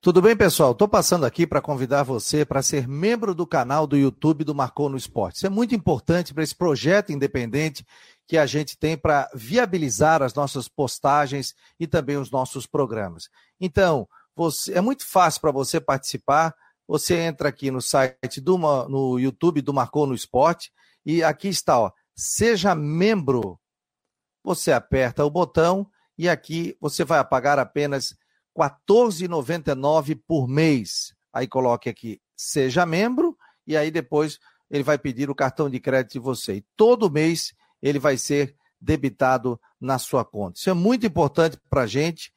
[0.00, 0.70] Tudo bem, pessoal?
[0.70, 4.88] Estou passando aqui para convidar você para ser membro do canal do YouTube do Marcou
[4.88, 5.38] no Esporte.
[5.38, 7.84] Isso é muito importante para esse projeto independente
[8.24, 13.28] que a gente tem para viabilizar as nossas postagens e também os nossos programas.
[13.60, 16.54] Então, você, é muito fácil para você participar.
[16.86, 20.70] Você entra aqui no site do no YouTube do Marcou no Esporte
[21.04, 23.58] e aqui está, ó, seja membro.
[24.44, 28.16] Você aperta o botão e aqui você vai pagar apenas
[28.58, 31.14] 14,99 por mês.
[31.32, 34.38] Aí coloque aqui, seja membro, e aí depois
[34.70, 36.56] ele vai pedir o cartão de crédito de você.
[36.56, 40.58] E todo mês ele vai ser debitado na sua conta.
[40.58, 42.32] Isso é muito importante para a gente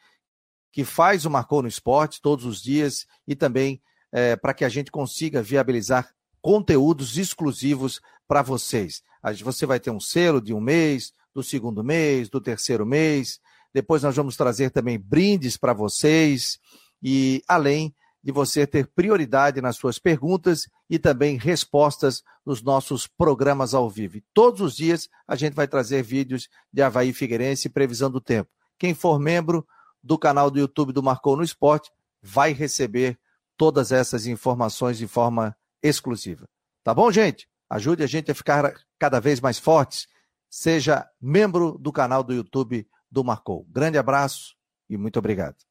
[0.72, 3.82] que faz o Marcou no Esporte todos os dias e também
[4.12, 9.04] é, para que a gente consiga viabilizar conteúdos exclusivos para vocês.
[9.44, 13.40] Você vai ter um selo de um mês, do segundo mês, do terceiro mês,
[13.74, 16.60] depois nós vamos trazer também brindes para vocês
[17.02, 23.74] e além de você ter prioridade nas suas perguntas e também respostas nos nossos programas
[23.74, 24.18] ao vivo.
[24.18, 28.22] E todos os dias a gente vai trazer vídeos de Havaí Figueirense e previsão do
[28.22, 28.50] tempo.
[28.78, 29.66] Quem for membro
[30.04, 33.20] do canal do YouTube do Marcou no Esporte vai receber
[33.58, 36.48] todas essas informações de forma exclusiva.
[36.84, 37.48] Tá bom, gente?
[37.70, 40.08] Ajude a gente a ficar cada vez mais fortes.
[40.50, 43.66] Seja membro do canal do YouTube do Marcou.
[43.70, 44.56] Grande abraço
[44.90, 45.71] e muito obrigado.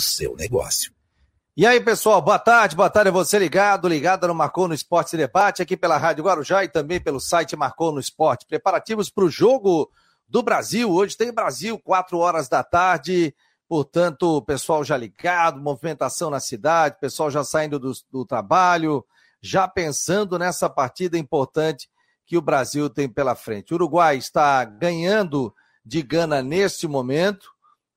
[0.00, 0.92] seu negócio.
[1.56, 5.16] E aí, pessoal, boa tarde, boa tarde a você ligado, ligado no Marcou no Esporte
[5.16, 8.46] Debate, aqui pela Rádio Guarujá e também pelo site Marcou no Esporte.
[8.46, 9.90] Preparativos para o jogo
[10.26, 10.90] do Brasil.
[10.90, 13.34] Hoje tem Brasil, 4 horas da tarde.
[13.68, 19.04] Portanto, pessoal já ligado, movimentação na cidade, pessoal já saindo do, do trabalho,
[19.42, 21.90] já pensando nessa partida importante
[22.24, 23.72] que o Brasil tem pela frente.
[23.72, 25.54] O Uruguai está ganhando
[25.84, 27.50] de Gana neste momento.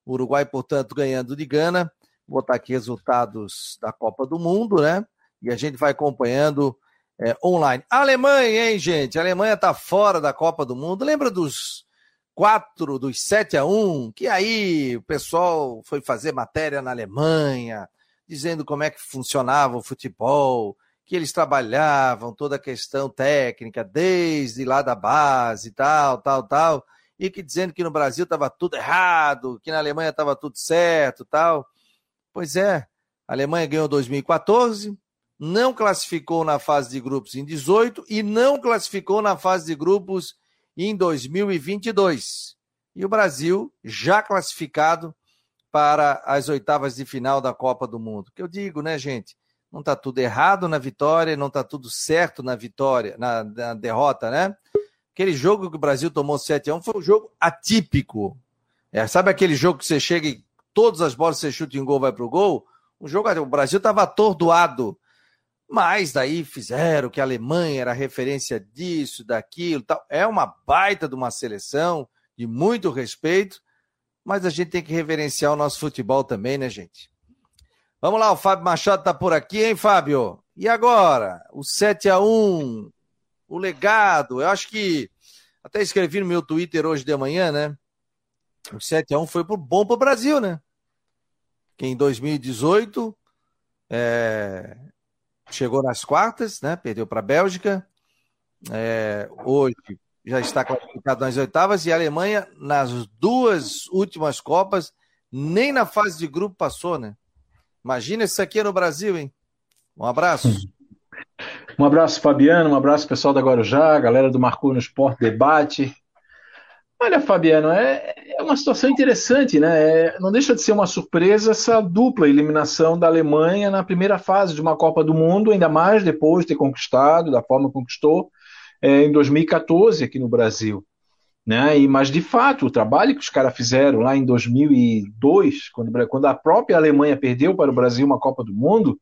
[0.05, 1.91] O Uruguai, portanto, ganhando de Gana
[2.27, 5.05] botar aqui resultados da Copa do Mundo, né?
[5.41, 6.77] E a gente vai acompanhando
[7.19, 7.83] é, online.
[7.89, 9.17] Alemanha, hein, gente?
[9.17, 11.05] A Alemanha tá fora da Copa do Mundo.
[11.05, 11.85] Lembra dos
[12.33, 17.87] quatro, dos 7 a 1 que aí o pessoal foi fazer matéria na Alemanha,
[18.27, 20.75] dizendo como é que funcionava o futebol,
[21.05, 26.85] que eles trabalhavam toda a questão técnica, desde lá da base, tal, tal, tal,
[27.19, 31.25] e que dizendo que no Brasil estava tudo errado, que na Alemanha estava tudo certo,
[31.25, 31.67] tal.
[32.33, 32.87] Pois é,
[33.27, 34.97] a Alemanha ganhou 2014,
[35.39, 40.35] não classificou na fase de grupos em 18 e não classificou na fase de grupos
[40.75, 42.55] em 2022.
[42.95, 45.15] E o Brasil já classificado
[45.71, 48.31] para as oitavas de final da Copa do Mundo.
[48.33, 49.35] Que eu digo, né, gente?
[49.71, 54.29] Não está tudo errado na vitória, não está tudo certo na vitória, na, na, derrota,
[54.29, 54.55] né?
[55.11, 58.37] Aquele jogo que o Brasil tomou 7 a 1 foi um jogo atípico.
[58.91, 61.83] É, sabe aquele jogo que você chega e todas as bolas que você chuta em
[61.83, 62.65] gol vai pro gol.
[62.99, 64.97] O jogo, o Brasil estava atordoado.
[65.69, 70.05] Mas daí fizeram que a Alemanha era referência disso, daquilo, tal.
[70.09, 72.07] É uma baita de uma seleção,
[72.37, 73.61] de muito respeito,
[74.23, 77.09] mas a gente tem que reverenciar o nosso futebol também, né, gente?
[78.01, 80.43] Vamos lá, o Fábio Machado tá por aqui, hein, Fábio?
[80.55, 81.41] E agora?
[81.51, 82.91] O 7 a 1
[83.47, 84.41] o legado.
[84.41, 85.09] Eu acho que
[85.63, 87.77] até escrevi no meu Twitter hoje de manhã, né?
[88.71, 90.59] O 7x1 foi bom para o Brasil, né?
[91.77, 93.15] Que em 2018
[93.89, 94.77] é,
[95.51, 96.75] chegou nas quartas, né?
[96.75, 97.85] Perdeu para a Bélgica.
[98.71, 99.75] É, hoje
[100.25, 104.93] já está classificado nas oitavas e a Alemanha, nas duas últimas Copas,
[105.29, 107.15] nem na fase de grupo passou, né?
[107.83, 109.33] Imagina isso aqui no Brasil, hein?
[109.97, 110.47] Um abraço.
[111.77, 115.93] Um abraço, Fabiano, um abraço pessoal da Guarujá, galera do Marcou no Esporte Debate.
[117.01, 120.07] Olha, Fabiano, é, é uma situação interessante, né?
[120.07, 124.53] É, não deixa de ser uma surpresa essa dupla eliminação da Alemanha na primeira fase
[124.55, 128.31] de uma Copa do Mundo, ainda mais depois de ter conquistado, da forma que conquistou,
[128.81, 130.85] é, em 2014 aqui no Brasil.
[131.45, 131.79] Né?
[131.79, 136.25] E, mas, de fato, o trabalho que os caras fizeram lá em 2002, quando, quando
[136.25, 138.97] a própria Alemanha perdeu para o Brasil uma Copa do Mundo,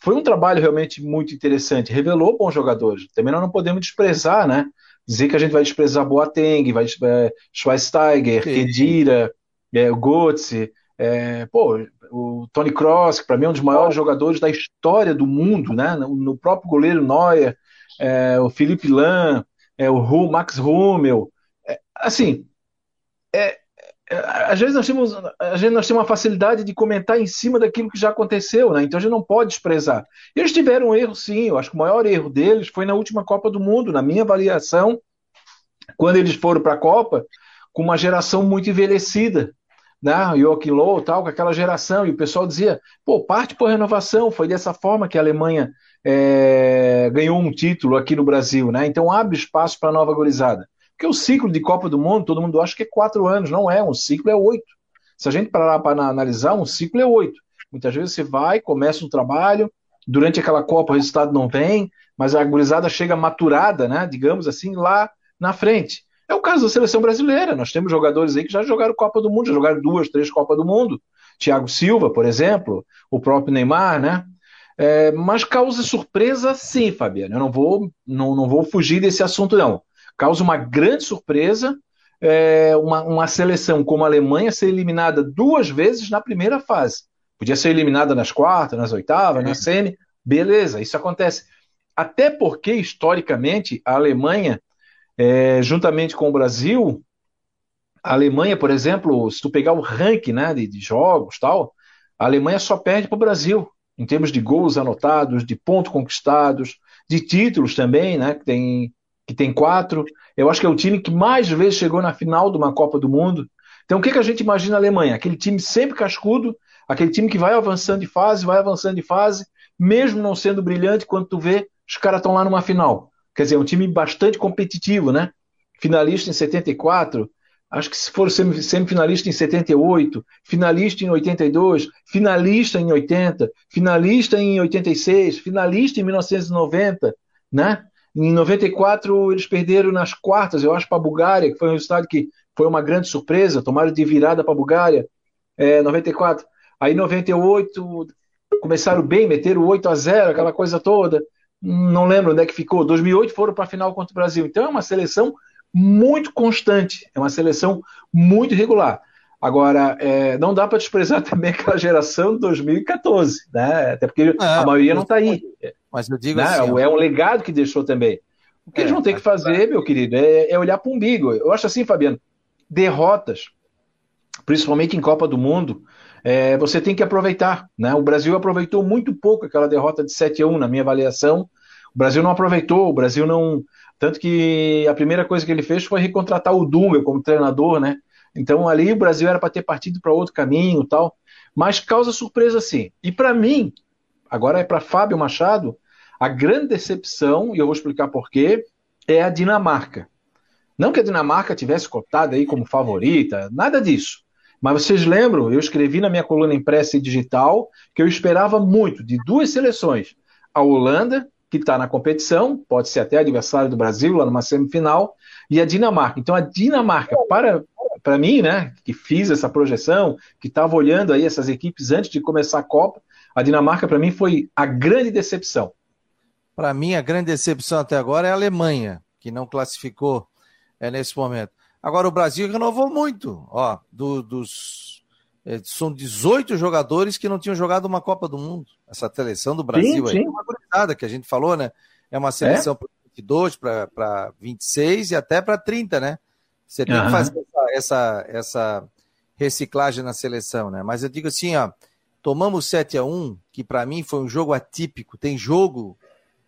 [0.00, 1.92] foi um trabalho realmente muito interessante.
[1.92, 3.06] Revelou bons jogadores.
[3.14, 4.66] Também nós não podemos desprezar, né?
[5.06, 9.32] Dizer que a gente vai desprezar Boateng, vai é, Schweinsteiger, Kedira,
[9.74, 11.78] é, Götze, é, pô,
[12.10, 15.72] o Tony Cross, que para mim é um dos maiores jogadores da história do mundo,
[15.72, 15.96] né?
[15.96, 17.56] No, no próprio goleiro Neuer,
[17.98, 19.44] é, o Felipe Lan,
[19.78, 21.32] é, o Max Hummel.
[21.66, 22.46] É, assim,
[23.34, 23.58] é,
[24.12, 27.88] às vezes nós temos, às vezes nós temos uma facilidade de comentar em cima daquilo
[27.90, 28.82] que já aconteceu, né?
[28.82, 30.06] Então a gente não pode desprezar.
[30.34, 31.48] Eles tiveram um erro, sim.
[31.48, 34.22] Eu acho que o maior erro deles foi na última Copa do Mundo, na minha
[34.22, 35.00] avaliação,
[35.96, 37.24] quando eles foram para a Copa
[37.72, 39.54] com uma geração muito envelhecida,
[40.02, 40.14] né?
[40.36, 44.30] Joachim Low, tal, com aquela geração, e o pessoal dizia, pô, parte por renovação.
[44.30, 45.70] Foi dessa forma que a Alemanha
[46.04, 48.86] é, ganhou um título aqui no Brasil, né?
[48.86, 50.68] Então abre espaço para a nova gorizada.
[51.02, 53.68] Porque o ciclo de Copa do Mundo, todo mundo acha que é quatro anos, não
[53.68, 54.72] é, um ciclo é oito.
[55.18, 57.40] Se a gente parar para analisar, um ciclo é oito.
[57.72, 59.68] Muitas vezes você vai, começa um trabalho,
[60.06, 64.76] durante aquela Copa o resultado não vem, mas a gurizada chega maturada, né, digamos assim,
[64.76, 65.10] lá
[65.40, 66.04] na frente.
[66.28, 67.56] É o caso da seleção brasileira.
[67.56, 70.56] Nós temos jogadores aí que já jogaram Copa do Mundo, já jogaram duas, três Copas
[70.56, 71.02] do Mundo.
[71.36, 74.24] Thiago Silva, por exemplo, o próprio Neymar, né?
[74.78, 77.34] É, mas causa surpresa, sim, Fabiano.
[77.34, 79.82] Eu não vou, não, não vou fugir desse assunto, não
[80.16, 81.76] causa uma grande surpresa
[82.22, 87.02] é, uma, uma seleção como a Alemanha ser eliminada duas vezes na primeira fase.
[87.36, 89.48] Podia ser eliminada nas quartas, nas oitavas, é.
[89.48, 91.44] na semi, beleza, isso acontece.
[91.96, 94.62] Até porque, historicamente, a Alemanha,
[95.18, 97.02] é, juntamente com o Brasil,
[98.02, 101.74] a Alemanha, por exemplo, se tu pegar o ranking né, de, de jogos tal,
[102.16, 103.68] a Alemanha só perde para o Brasil,
[103.98, 106.78] em termos de gols anotados, de pontos conquistados,
[107.10, 108.94] de títulos também, né, que tem
[109.32, 110.04] que tem quatro.
[110.36, 112.98] Eu acho que é o time que mais vezes chegou na final de uma Copa
[112.98, 113.48] do Mundo.
[113.84, 115.14] Então, o que, que a gente imagina a Alemanha?
[115.14, 116.56] Aquele time sempre cascudo,
[116.86, 119.44] aquele time que vai avançando de fase, vai avançando de fase,
[119.78, 123.10] mesmo não sendo brilhante, quando tu vê, os caras estão lá numa final.
[123.34, 125.30] Quer dizer, é um time bastante competitivo, né?
[125.80, 127.28] Finalista em 74,
[127.70, 134.60] acho que se for semifinalista em 78, finalista em 82, finalista em 80, finalista em
[134.60, 137.14] 86, finalista em 1990,
[137.50, 137.82] né?
[138.14, 142.06] Em 94, eles perderam nas quartas, eu acho, para a Bulgária, que foi um resultado
[142.06, 145.08] que foi uma grande surpresa, tomaram de virada para a Bulgária.
[145.56, 146.44] É, 94.
[146.78, 148.06] Aí, 98,
[148.60, 151.22] começaram bem, meteram 8 a 0 aquela coisa toda.
[151.60, 152.84] Não lembro onde é que ficou.
[152.84, 154.44] 2008 foram para a final contra o Brasil.
[154.44, 155.34] Então, é uma seleção
[155.72, 157.80] muito constante, é uma seleção
[158.12, 159.00] muito regular.
[159.40, 163.92] Agora, é, não dá para desprezar também aquela geração de 2014, né?
[163.92, 165.42] Até porque é, a maioria não está aí.
[165.92, 166.44] Mas eu digo né?
[166.44, 166.80] assim.
[166.80, 168.18] É um legado que deixou também.
[168.66, 170.94] O que é, eles vão ter que fazer, meu querido, é, é olhar para o
[170.94, 171.32] umbigo.
[171.32, 172.18] Eu acho assim, Fabiano,
[172.70, 173.50] derrotas,
[174.46, 175.82] principalmente em Copa do Mundo,
[176.24, 177.68] é, você tem que aproveitar.
[177.76, 177.92] Né?
[177.94, 181.48] O Brasil aproveitou muito pouco aquela derrota de 7 a 1 na minha avaliação.
[181.94, 183.62] O Brasil não aproveitou, o Brasil não.
[183.98, 187.96] Tanto que a primeira coisa que ele fez foi recontratar o Dunga como treinador, né?
[188.34, 191.16] Então ali o Brasil era para ter partido para outro caminho tal.
[191.54, 192.90] Mas causa surpresa sim.
[193.02, 193.72] E para mim,
[194.30, 195.76] agora é para Fábio Machado,
[196.22, 198.64] a grande decepção, e eu vou explicar por quê,
[199.08, 200.06] é a Dinamarca.
[200.78, 204.20] Não que a Dinamarca tivesse cotado aí como favorita, nada disso.
[204.60, 209.04] Mas vocês lembram, eu escrevi na minha coluna impressa e digital que eu esperava muito
[209.04, 210.14] de duas seleções.
[210.54, 215.16] A Holanda, que está na competição, pode ser até adversário do Brasil lá numa semifinal,
[215.50, 216.20] e a Dinamarca.
[216.20, 217.64] Então a Dinamarca, para,
[218.00, 222.20] para mim, né, que fiz essa projeção, que estava olhando aí essas equipes antes de
[222.20, 223.02] começar a Copa,
[223.34, 225.72] a Dinamarca para mim foi a grande decepção.
[226.54, 230.28] Para mim, a grande decepção até agora é a Alemanha, que não classificou
[230.78, 231.52] é, nesse momento.
[231.82, 233.46] Agora, o Brasil renovou muito.
[233.50, 235.02] Ó, do, dos,
[235.44, 238.66] é, são 18 jogadores que não tinham jogado uma Copa do Mundo.
[238.86, 240.24] Essa seleção do Brasil sim, sim.
[240.24, 241.72] é uma coisa que a gente falou, né?
[242.10, 242.76] É uma seleção é?
[242.76, 246.18] para 22, para 26 e até para 30, né?
[246.66, 247.06] Você tem uhum.
[247.06, 248.88] que fazer essa, essa, essa
[249.36, 250.82] reciclagem na seleção, né?
[250.82, 251.70] Mas eu digo assim, ó,
[252.22, 255.18] tomamos 7 a 1 que para mim foi um jogo atípico.
[255.18, 255.98] Tem jogo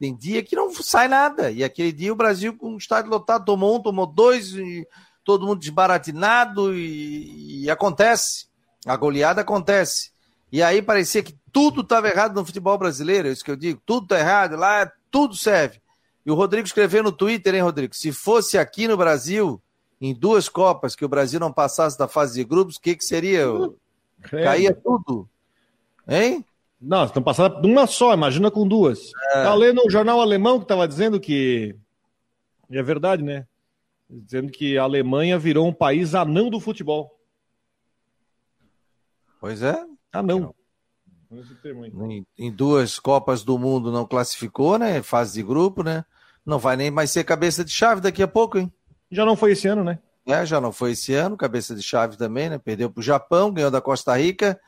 [0.04, 1.50] tem dia que não sai nada.
[1.50, 4.86] E aquele dia o Brasil, com o estádio lotado, tomou um, tomou dois, e
[5.24, 8.46] todo mundo desbaratinado, e, e acontece.
[8.84, 10.10] A goleada acontece.
[10.52, 13.80] E aí parecia que tudo estava errado no futebol brasileiro, é isso que eu digo.
[13.86, 15.80] Tudo está errado, lá tudo serve.
[16.26, 17.94] E o Rodrigo escreveu no Twitter, hein, Rodrigo?
[17.94, 19.60] Se fosse aqui no Brasil,
[19.98, 23.04] em duas Copas, que o Brasil não passasse da fase de grupos, o que, que
[23.04, 23.46] seria?
[24.22, 25.26] Caía tudo.
[26.06, 26.44] Hein?
[26.86, 29.10] Não, estão passando uma só, imagina com duas.
[29.32, 29.42] É.
[29.42, 31.74] Tá lendo o jornal alemão que estava dizendo que.
[32.68, 33.46] E é verdade, né?
[34.08, 37.18] Dizendo que a Alemanha virou um país anão do futebol.
[39.40, 39.82] Pois é.
[40.12, 40.54] Anão.
[42.10, 45.02] Em, em duas Copas do Mundo não classificou, né?
[45.02, 46.04] Fase de grupo, né?
[46.44, 48.70] Não vai nem mais ser cabeça de chave daqui a pouco, hein?
[49.10, 49.98] Já não foi esse ano, né?
[50.26, 52.58] É, já não foi esse ano, cabeça de chave também, né?
[52.58, 54.60] Perdeu para o Japão, ganhou da Costa Rica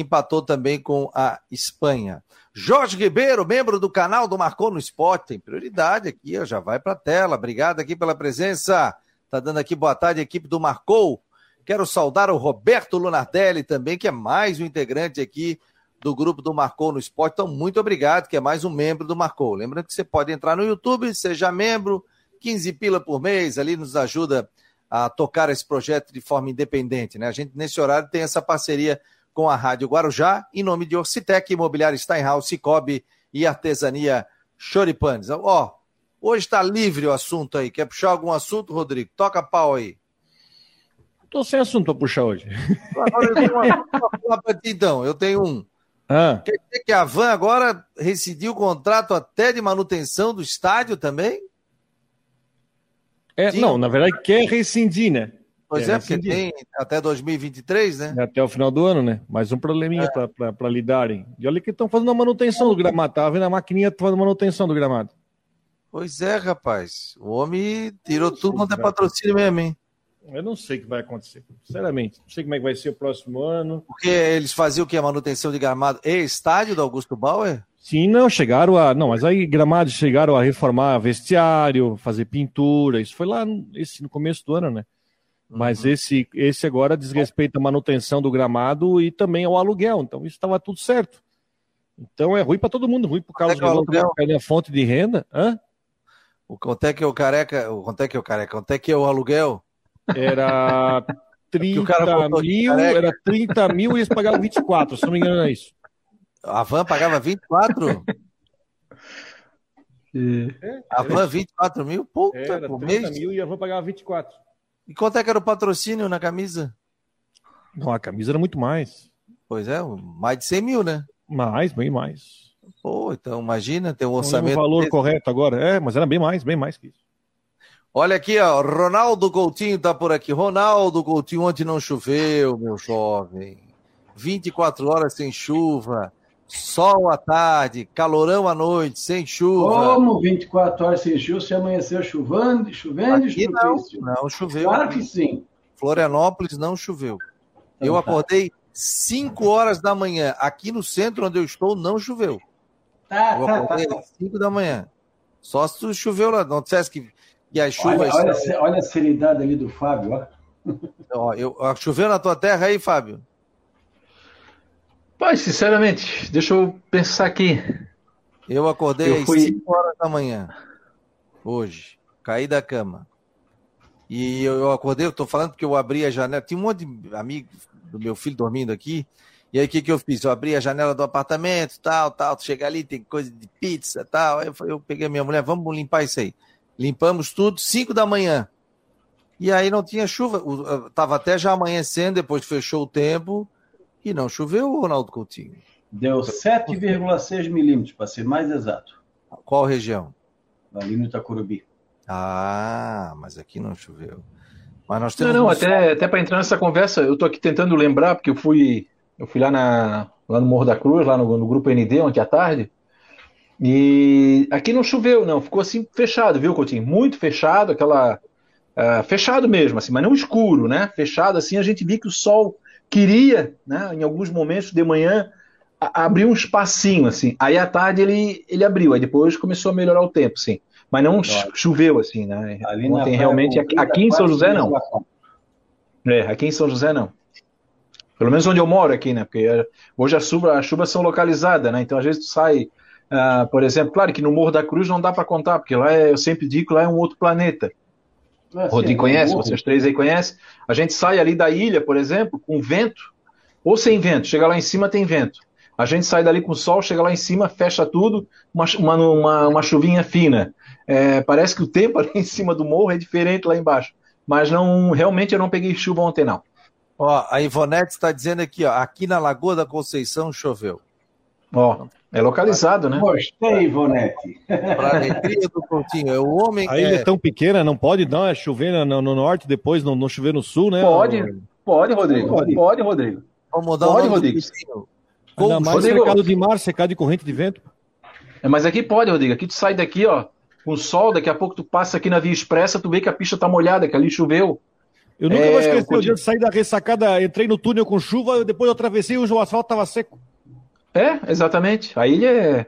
[0.00, 2.22] empatou também com a Espanha.
[2.52, 6.78] Jorge Ribeiro, membro do canal do Marcou no Esporte, tem prioridade aqui, ó, já vai
[6.80, 7.36] para a tela.
[7.36, 8.96] Obrigado aqui pela presença.
[9.30, 11.22] Tá dando aqui boa tarde, equipe do Marcou.
[11.64, 15.58] Quero saudar o Roberto Lunardelli também, que é mais um integrante aqui
[16.00, 17.34] do grupo do Marcou no Esporte.
[17.34, 19.54] Então, muito obrigado, que é mais um membro do Marcou.
[19.54, 22.04] Lembrando que você pode entrar no YouTube, seja membro,
[22.40, 24.48] 15 pila por mês, ali nos ajuda
[24.88, 27.18] a tocar esse projeto de forma independente.
[27.18, 27.26] Né?
[27.26, 29.00] A gente, nesse horário, tem essa parceria
[29.36, 34.26] com a Rádio Guarujá, em nome de Orcitec, Imobiliário Steinhaus, Cicobi e Artesania
[34.56, 35.28] Choripanes.
[35.28, 35.78] Ó,
[36.18, 37.70] hoje está livre o assunto aí.
[37.70, 39.10] Quer puxar algum assunto, Rodrigo?
[39.14, 39.98] Toca pau aí.
[41.28, 42.48] Tô sem assunto para puxar hoje.
[42.96, 45.04] Agora eu tenho um falar pra ti, então.
[45.04, 45.66] Eu tenho um.
[46.08, 50.96] Ah, Quer dizer que a Van agora rescindiu o contrato até de manutenção do estádio
[50.96, 51.42] também?
[53.36, 53.60] é, Sim.
[53.60, 55.32] não, na verdade quer rescindir, né?
[55.68, 56.32] Pois É, é, porque rescindir.
[56.32, 58.14] tem até 2023, né?
[58.18, 59.20] Até o final do ano, né?
[59.28, 60.08] Mais um probleminha
[60.56, 61.26] para lidarem.
[61.38, 63.12] E olha que estão fazendo a manutenção do gramado.
[63.12, 65.10] Tava vendo a maquininha fazendo manutenção do gramado.
[65.90, 67.14] Pois é, rapaz.
[67.18, 69.76] O homem tirou tudo quanto é patrocínio mesmo, hein?
[70.32, 71.44] Eu não sei o que vai acontecer.
[71.62, 73.82] Sinceramente, não sei como é que vai ser o próximo ano.
[73.86, 74.96] Porque eles faziam o que?
[74.96, 77.62] A manutenção de gramado e estádio do Augusto Bauer?
[77.78, 78.92] Sim, não, chegaram a.
[78.92, 83.00] Não, mas aí gramados chegaram a reformar vestiário, fazer pintura.
[83.00, 84.84] Isso foi lá no, esse, no começo do ano, né?
[85.48, 85.90] Mas Uhum.
[85.90, 90.00] esse, esse agora diz respeito à manutenção do gramado e também ao aluguel.
[90.02, 91.22] Então isso estava tudo certo.
[91.98, 93.84] Então é ruim para todo mundo, ruim para o Carlos é que é o Relão,
[93.84, 95.24] que perder a fonte de renda.
[95.32, 95.58] Hã?
[96.48, 97.70] O quanto é que é o careca?
[97.72, 98.52] O quanto é que é o careca?
[98.52, 99.62] Quanto é que é o aluguel?
[100.14, 105.04] Era o cara 30 botou de mil, era 30 mil e eles pagavam 24, se
[105.04, 105.72] não me engano é isso.
[106.42, 108.04] A van pagava 24?
[110.90, 112.04] A van 24 mil?
[112.04, 113.18] Puta, Era por 30 mês?
[113.18, 114.34] mil e a van pagava 24.
[114.86, 116.74] E quanto é que era o patrocínio na camisa?
[117.74, 119.10] Não, a camisa era muito mais.
[119.48, 121.04] Pois é, mais de 100 mil, né?
[121.28, 122.46] Mais, bem mais.
[122.82, 124.58] Pô, então imagina ter um Não orçamento.
[124.58, 124.90] o valor desse.
[124.90, 125.60] correto agora.
[125.60, 127.04] É, mas era bem mais, bem mais que isso.
[127.92, 130.32] Olha aqui, ó, Ronaldo Coutinho tá por aqui.
[130.32, 133.58] Ronaldo Coutinho, ontem não choveu, meu jovem.
[134.14, 136.12] 24 horas sem chuva,
[136.46, 139.94] sol à tarde, calorão à noite, sem chuva.
[139.94, 144.64] Como 24 horas sem chuva, se amanheceu chovendo, chovendo Aqui e não, não choveu.
[144.68, 145.44] Claro que sim.
[145.76, 147.18] Florianópolis não choveu.
[147.80, 148.00] Eu Então tá.
[148.00, 150.34] acordei 5 horas da manhã.
[150.38, 152.38] Aqui no centro onde eu estou, não choveu.
[153.08, 153.58] Tá, Eu tá, tá.
[153.64, 154.88] acordei às 5 da manhã.
[155.40, 156.44] Só se tu choveu lá.
[156.44, 157.10] Não dissesse que,
[157.52, 158.14] que as Olha, chuvas.
[158.14, 160.26] olha, a se- olha a seriedade ali do Fábio, ó.
[161.12, 163.20] Ó, eu, choveu na tua terra aí, Fábio?
[165.18, 167.62] Pai, sinceramente, deixa eu pensar aqui.
[168.48, 170.48] Eu acordei Eu às fui- 5 horas da manhã.
[171.44, 171.98] Hoje.
[172.22, 173.06] Caí da cama.
[174.10, 176.42] E eu, eu acordei, eu tô falando porque eu abri a janela.
[176.42, 177.50] Tinha um monte de amigos
[177.84, 179.06] do meu filho dormindo aqui.
[179.52, 180.22] E aí o que, que eu fiz?
[180.22, 182.38] Eu abri a janela do apartamento, tal, tal.
[182.38, 184.40] Chega ali, tem coisa de pizza, tal.
[184.40, 186.34] Aí eu, eu peguei a minha mulher, vamos limpar isso aí.
[186.78, 188.46] Limpamos tudo, 5 da manhã.
[189.40, 190.38] E aí não tinha chuva.
[190.38, 193.48] O- eh, Tava até já amanhecendo, depois fechou o tempo.
[194.06, 195.62] E não choveu, Ronaldo Coutinho.
[195.90, 199.02] Deu 7,6 milímetros, para ser mais exato,
[199.44, 200.14] Qual região?
[200.74, 201.58] ali no Itacurubi.
[202.08, 204.24] Ah, mas aqui não choveu.
[204.88, 207.40] Mas nós Não, temos não, um até, até para entrar nessa conversa, eu tô aqui
[207.40, 208.86] tentando lembrar, porque eu fui,
[209.18, 212.20] eu fui lá, na, lá no Morro da Cruz, lá no, no Grupo ND, ontem
[212.20, 212.70] à tarde,
[213.60, 216.86] e aqui não choveu, não, ficou assim fechado, viu, Coutinho?
[216.86, 218.20] Muito fechado, aquela.
[218.76, 220.88] ah, fechado mesmo, assim, mas não escuro, né?
[220.96, 222.58] Fechado assim, a gente viu que o sol
[222.90, 225.30] queria, né, em alguns momentos de manhã,
[225.80, 227.36] abrir um espacinho, assim.
[227.38, 230.60] Aí à tarde ele, ele abriu, aí depois começou a melhorar o tempo, sim.
[230.90, 232.60] Mas não cho- choveu, assim, né?
[232.64, 234.72] Ali Ontem realmente, aqui, aqui em São quase José não.
[236.06, 237.12] É, aqui em São José não.
[238.18, 239.24] Pelo menos onde eu moro aqui, né?
[239.24, 239.66] Porque eh,
[239.96, 241.82] hoje as chuvas, as chuvas são localizadas, né?
[241.82, 242.68] Então às vezes tu sai,
[243.10, 245.92] ah, por exemplo, claro que no Morro da Cruz não dá para contar, porque lá
[245.92, 247.70] é, eu sempre digo que lá é um outro planeta.
[248.54, 250.36] Assim, Rodrigo é conhece, vocês três aí conhecem.
[250.68, 253.12] A gente sai ali da ilha, por exemplo, com vento,
[253.64, 255.40] ou sem vento, chega lá em cima tem vento.
[255.76, 259.48] A gente sai dali com sol, chega lá em cima, fecha tudo, uma, uma, uma,
[259.48, 260.54] uma chuvinha fina.
[260.86, 263.92] É, parece que o tempo ali em cima do morro é diferente lá embaixo.
[264.26, 266.42] Mas não, realmente eu não peguei chuva ontem, não.
[266.98, 270.80] Ó, a Ivonete está dizendo aqui, ó, aqui na Lagoa da Conceição choveu.
[271.54, 272.98] Ó, é localizado, né?
[272.98, 274.40] Gostei, Ivonete.
[274.46, 278.06] Para alegria do Coutinho, é o homem A ilha é, é tão pequena, não pode
[278.06, 280.82] não, é chover no, no norte, depois não, não chover no sul, né?
[280.82, 281.34] Pode,
[281.64, 282.28] pode, Rodrigo.
[282.28, 282.54] Pode.
[282.54, 283.22] Pode, Rodrigo.
[283.52, 284.40] Vamos mudar Pode, o nome do Rodrigo.
[284.40, 284.88] Coutinho.
[285.36, 285.96] Ainda Como mais Rodrigo.
[285.98, 287.60] cercado de mar, cercado de corrente de vento.
[288.42, 289.34] É, mas aqui pode, Rodrigo.
[289.34, 290.26] Aqui tu sai daqui, ó,
[290.64, 293.12] com sol, daqui a pouco tu passa aqui na Via Expressa, tu vê que a
[293.12, 294.60] pista tá molhada, que ali choveu.
[295.18, 297.86] Eu nunca é, vou esquecer o, o dia de sair da ressacada, entrei no túnel
[297.86, 300.18] com chuva, depois eu atravessei e o asfalto estava seco.
[300.96, 301.98] É, exatamente.
[301.98, 302.66] A ilha é.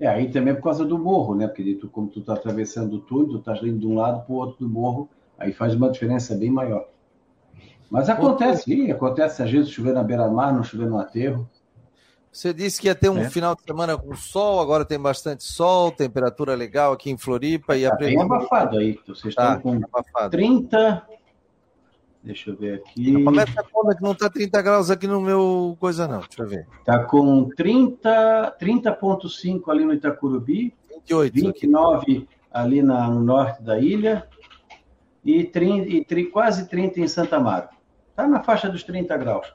[0.00, 1.48] É, aí também é por causa do morro, né?
[1.48, 4.32] Porque tu, como tu tá atravessando o túnel, tu estás indo de um lado para
[4.32, 6.86] o outro do morro, aí faz uma diferença bem maior.
[7.90, 11.48] Mas acontece, sim, acontece às vezes chover na beira-mar, não chover no aterro.
[12.30, 13.30] Você disse que ia ter um é.
[13.30, 17.76] final de semana com sol, agora tem bastante sol, temperatura legal aqui em Floripa.
[17.76, 18.98] E tá a bem abafado aí.
[19.06, 20.30] Vocês tá, estão com abafado.
[20.30, 21.02] 30.
[22.22, 23.22] Deixa eu ver aqui.
[23.22, 26.20] Começa a conta que não está 30 graus aqui no meu coisa, não.
[26.20, 26.66] Deixa eu ver.
[26.80, 30.74] Está com 30, 30,5 ali no Itacurubi.
[30.90, 31.32] 28.
[31.32, 32.28] 29 aqui.
[32.52, 34.26] ali na, no norte da ilha.
[35.24, 37.74] E, 30, e quase 30 em Santa Marta.
[38.10, 39.54] Está na faixa dos 30 graus.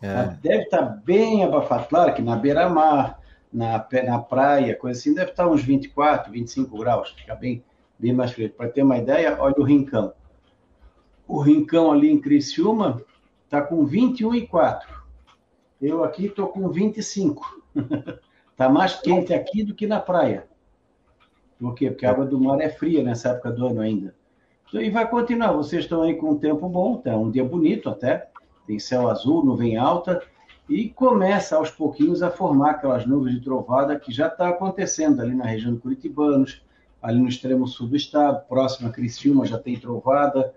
[0.00, 0.36] É.
[0.40, 1.88] Deve estar tá bem abafado.
[1.88, 3.18] Claro que na beira-mar,
[3.52, 7.10] na, na praia, coisa assim, deve estar tá uns 24, 25 graus.
[7.10, 7.64] Fica bem,
[7.98, 8.50] bem mais frio.
[8.50, 10.12] Para ter uma ideia, olha o Rincão.
[11.28, 13.02] O Rincão ali em Criciúma
[13.44, 14.80] está com 21,4.
[15.80, 17.62] Eu aqui estou com 25.
[18.50, 20.48] Está mais quente aqui do que na praia.
[21.60, 21.90] Por quê?
[21.90, 24.14] Porque a água do mar é fria nessa época do ano ainda.
[24.72, 25.52] E vai continuar.
[25.52, 28.30] Vocês estão aí com um tempo bom, tá um dia bonito até.
[28.66, 30.22] Tem céu azul, nuvem alta,
[30.68, 35.34] e começa aos pouquinhos a formar aquelas nuvens de trovada que já está acontecendo ali
[35.34, 36.62] na região de Curitibanos,
[37.02, 40.54] ali no extremo sul do estado, próxima a Criciúma já tem trovada,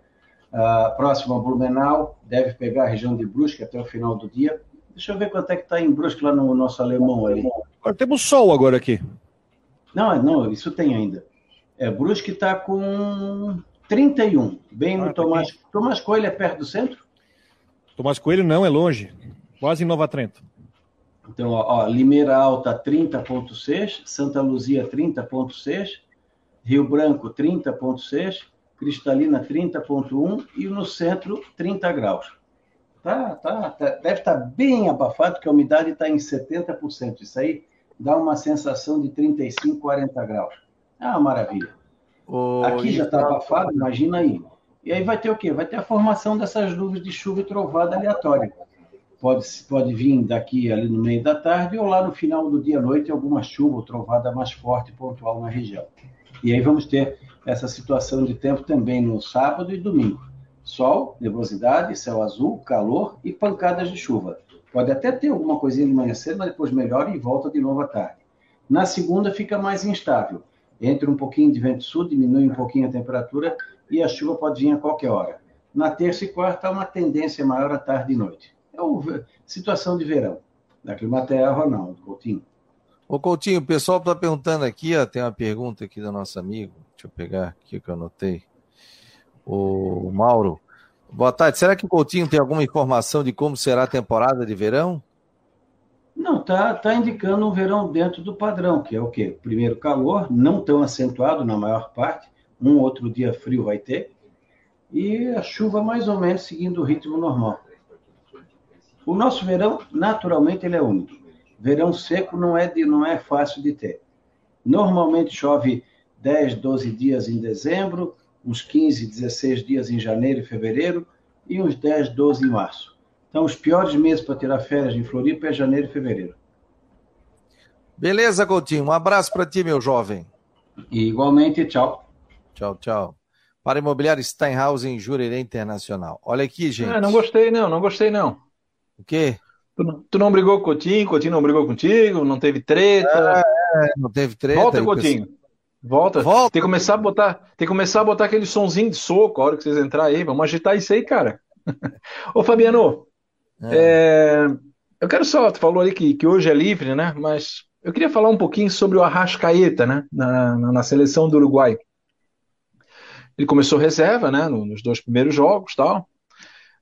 [0.54, 4.62] uh, próxima a Blumenau, deve pegar a região de Brusque até o final do dia.
[4.92, 7.48] Deixa eu ver quanto é que está em Brusque lá no nosso alemão ali.
[7.80, 9.00] Agora temos sol agora aqui.
[9.94, 11.26] Não, não, isso tem ainda.
[11.78, 15.58] É, Brusque está com 31, bem no ah, Tomás.
[15.72, 17.00] Tomás Coelho é perto do centro?
[17.96, 19.12] Tomás Coelho não, é longe.
[19.60, 20.42] Quase em Nova Trento.
[21.28, 26.00] Então, ó, Limeira Alta 30.6, Santa Luzia 30.6,
[26.64, 28.42] Rio Branco 30.6,
[28.82, 32.36] Cristalina 30.1 e no centro 30 graus.
[33.04, 37.22] Tá, tá, tá, deve estar tá bem abafado, porque a umidade está em 70%.
[37.22, 37.64] Isso aí
[38.00, 40.56] dá uma sensação de 35, 40 graus.
[41.00, 41.70] Ah, maravilha.
[42.66, 44.42] Aqui já está abafado, imagina aí.
[44.84, 45.52] E aí vai ter o quê?
[45.52, 48.52] Vai ter a formação dessas nuvens de chuva e trovada aleatória.
[49.20, 52.80] Pode, pode vir daqui ali no meio da tarde ou lá no final do dia
[52.80, 55.86] à noite alguma chuva ou trovada mais forte pontual na região.
[56.44, 60.22] E aí vamos ter essa situação de tempo também no sábado e domingo.
[60.64, 64.38] Sol, nebulosidade, céu azul, calor e pancadas de chuva.
[64.72, 67.82] Pode até ter alguma coisinha de manhã cedo, mas depois melhora e volta de novo
[67.82, 68.22] à tarde.
[68.70, 70.44] Na segunda fica mais instável.
[70.80, 73.56] Entra um pouquinho de vento sul, diminui um pouquinho a temperatura
[73.90, 75.42] e a chuva pode vir a qualquer hora.
[75.74, 78.56] Na terça e quarta, há uma tendência maior à tarde e noite.
[78.74, 80.40] É uma situação de verão.
[80.84, 82.44] Da Climaterra, Ronaldo Coutinho.
[83.08, 86.74] Ô Coutinho, o pessoal está perguntando aqui, ó, tem uma pergunta aqui do nosso amigo,
[87.02, 88.44] deixa eu pegar aqui que eu anotei.
[89.46, 90.60] O Mauro.
[91.12, 91.58] Boa tarde.
[91.58, 95.02] Será que o Coutinho tem alguma informação de como será a temporada de verão?
[96.16, 99.38] Não, tá, tá indicando um verão dentro do padrão, que é o quê?
[99.42, 102.30] Primeiro calor, não tão acentuado na maior parte,
[102.62, 104.12] um outro dia frio vai ter,
[104.92, 107.62] e a chuva mais ou menos seguindo o ritmo normal.
[109.06, 111.16] O nosso verão, naturalmente, ele é único.
[111.58, 114.02] Verão seco não é, de, não é fácil de ter.
[114.64, 115.84] Normalmente chove
[116.22, 121.06] 10, 12 dias em dezembro, uns 15, 16 dias em janeiro e fevereiro,
[121.48, 122.98] e uns 10, 12 em março.
[123.30, 126.36] Então, os piores meses para tirar férias em Floripa é janeiro e fevereiro.
[127.98, 128.86] Beleza, Coutinho.
[128.86, 130.26] Um abraço para ti, meu jovem.
[130.90, 132.10] E igualmente, tchau.
[132.54, 133.16] Tchau, tchau.
[133.64, 136.20] Para imobiliário Steinhaus em Jurerê Internacional.
[136.24, 136.90] Olha aqui, gente.
[136.90, 138.40] Ah, não gostei, não, não gostei, não.
[138.98, 139.38] O quê?
[139.76, 143.44] Tu não, tu não brigou com o Coutinho, Coutinho não brigou contigo, não teve treta.
[143.76, 144.62] É, é não teve treta.
[144.62, 145.28] Volta, Coutinho.
[145.84, 146.22] Volta.
[146.22, 146.52] Volta.
[146.52, 149.46] Tem que começar a botar, tem que começar a botar aquele sonzinho de soco a
[149.46, 150.24] hora que vocês entrarem aí.
[150.24, 151.40] Vamos agitar isso aí, cara.
[152.36, 153.08] Ô, Fabiano,
[153.64, 153.76] é.
[153.76, 154.48] É,
[155.00, 157.14] eu quero só, tu falou ali que, que hoje é livre, né?
[157.18, 160.06] Mas eu queria falar um pouquinho sobre o Arrascaeta, né?
[160.12, 161.78] Na, na, na seleção do Uruguai.
[163.38, 166.08] Ele começou reserva, né, nos dois primeiros jogos, tal.